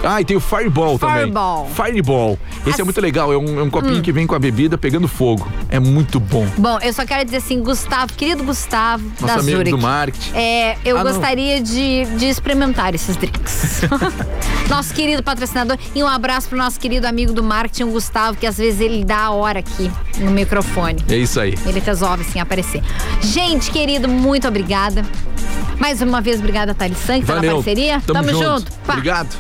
Ah, 0.04 0.20
e 0.22 0.26
tem 0.26 0.36
o 0.36 0.40
Fireball, 0.40 0.98
Fireball. 0.98 1.68
também. 1.74 1.74
Fireball. 1.94 2.40
Esse 2.68 2.82
é 2.82 2.84
muito 2.84 3.00
legal. 3.00 3.32
É 3.32 3.38
um, 3.38 3.60
é 3.60 3.64
um 3.64 3.70
copinho 3.70 3.98
Hum. 3.98 4.02
que 4.02 4.12
vem 4.12 4.28
com 4.28 4.36
a 4.36 4.40
bebida 4.40 4.78
pegando 4.78 5.08
fogo. 5.08 5.48
É 5.70 5.80
muito 5.80 6.20
bom. 6.20 6.46
Bom, 6.58 6.78
eu 6.82 6.92
só 6.94 7.06
quero 7.06 7.24
dizer 7.26 7.38
assim, 7.38 7.62
Gustavo, 7.64 8.12
querido 8.14 8.44
Gustavo 8.44 9.04
Nosso 9.22 9.26
da 9.26 9.34
amigo 9.36 9.58
Zurich. 9.58 9.72
do 9.72 9.78
marketing. 9.78 10.32
É, 10.36 10.78
eu 10.84 10.98
Ah, 10.98 11.04
não. 11.04 11.12
gostaria 11.12 11.62
de, 11.62 12.06
de 12.18 12.26
experimentar 12.28 12.94
esses 12.94 13.16
drinks. 13.16 13.82
nosso 14.70 14.94
querido 14.94 15.24
patrocinador. 15.24 15.78
E 15.96 16.04
um 16.04 16.08
abraço 16.08 16.50
pro 16.50 16.58
nosso 16.58 16.80
querido 16.80 17.08
amigo 17.08 17.32
do 17.34 17.44
marketing, 17.44 17.84
o 17.84 17.92
Gustavo, 17.92 18.38
que 18.38 18.46
às 18.46 18.58
vezes 18.58 18.82
ele 18.82 19.04
dá 19.06 19.20
a 19.26 19.32
hora 19.32 19.60
aqui 19.60 19.90
no 20.20 20.32
microfone. 20.32 21.04
É 21.10 21.16
isso 21.16 21.40
aí. 21.40 21.56
Ele 21.66 21.80
resolve 21.80 22.24
assim 22.28 22.40
aparecer. 22.40 22.82
Gente, 23.22 23.72
querido, 23.72 24.08
muito 24.10 24.48
obrigada. 24.48 25.04
Mais 25.80 26.02
uma 26.02 26.22
vez, 26.22 26.40
obrigada, 26.40 26.74
Thalissan, 26.74 27.22
pela 27.22 27.36
Valeu. 27.40 27.56
parceria. 27.56 28.02
Tamo, 28.06 28.30
junto. 28.30 28.72
Pá. 28.86 28.94
Obrigado. 28.94 29.36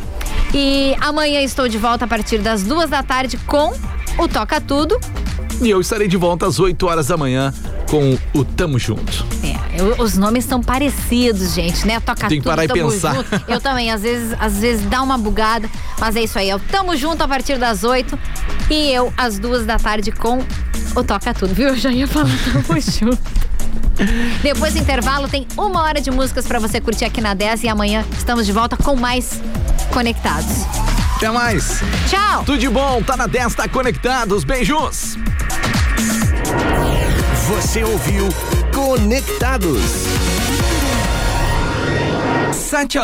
E 0.54 0.96
amanhã 1.02 1.42
estou 1.42 1.68
de 1.68 1.78
volta 1.78 2.06
a 2.06 2.08
partir 2.08 2.38
das 2.38 2.64
duas 2.64 2.90
da 2.90 3.02
tarde 3.02 3.38
com 3.48 3.74
o 4.18 4.28
Toca 4.28 4.62
Tudo. 4.62 5.00
E 5.64 5.70
eu 5.70 5.80
estarei 5.80 6.08
de 6.08 6.18
volta 6.18 6.46
às 6.46 6.60
8 6.60 6.86
horas 6.88 7.08
da 7.08 7.16
manhã 7.18 7.54
com 7.90 8.18
o 8.34 8.44
Tamo 8.44 8.78
Junto. 8.78 9.26
É, 9.44 9.80
eu- 9.82 9.96
os 10.04 10.18
nomes 10.18 10.44
são 10.46 10.62
parecidos, 10.62 11.54
gente, 11.54 11.86
né? 11.88 12.00
Toca 12.02 12.28
Tem 12.28 12.38
que 12.40 12.44
tudo, 12.44 12.50
parar 12.52 12.66
e 12.66 12.68
tamo 12.68 12.92
pensar. 12.92 13.16
junto. 13.16 13.44
Eu 13.48 13.62
também, 13.62 13.90
às 13.92 14.02
vezes, 14.02 14.36
às 14.40 14.58
vezes 14.58 14.86
dá 14.88 15.02
uma 15.02 15.18
bugada, 15.18 15.70
mas 16.00 16.16
é 16.16 16.22
isso 16.22 16.38
aí. 16.38 16.50
Eu 16.50 16.60
tamo 16.60 16.96
junto 16.98 17.22
a 17.24 17.28
partir 17.28 17.58
das 17.58 17.84
oito 17.84 18.20
e 18.70 18.92
eu 18.92 19.14
às 19.18 19.40
duas 19.40 19.66
da 19.66 19.78
tarde 19.80 20.12
com 20.12 20.40
o 20.96 21.04
Toca 21.04 21.34
Tudo, 21.34 21.54
viu? 21.54 21.70
Eu 21.70 21.76
já 21.78 21.92
ia 21.92 22.08
falar 22.08 22.30
tamo 22.52 22.80
junto. 22.82 23.20
Depois 24.42 24.74
do 24.74 24.80
intervalo 24.80 25.28
tem 25.30 25.48
uma 25.56 25.82
hora 25.82 26.02
de 26.02 26.12
músicas 26.12 26.46
pra 26.46 26.60
você 26.60 26.82
curtir 26.82 27.06
aqui 27.06 27.22
na 27.22 27.34
10 27.34 27.64
e 27.64 27.70
amanhã 27.70 28.04
estamos 28.18 28.46
de 28.46 28.52
volta 28.52 28.76
com 28.76 28.96
mais 28.96 29.40
Conectados. 29.94 30.66
Até 31.16 31.30
mais. 31.30 31.80
Tchau. 32.10 32.44
Tudo 32.44 32.58
de 32.58 32.68
bom, 32.68 33.02
tá 33.04 33.16
na 33.16 33.28
10, 33.28 33.54
tá 33.56 33.68
conectados. 33.70 34.44
Beijos. 34.44 35.18
Você 37.48 37.84
ouviu 37.84 38.30
Conectados. 38.74 40.06
Sete 42.54 42.98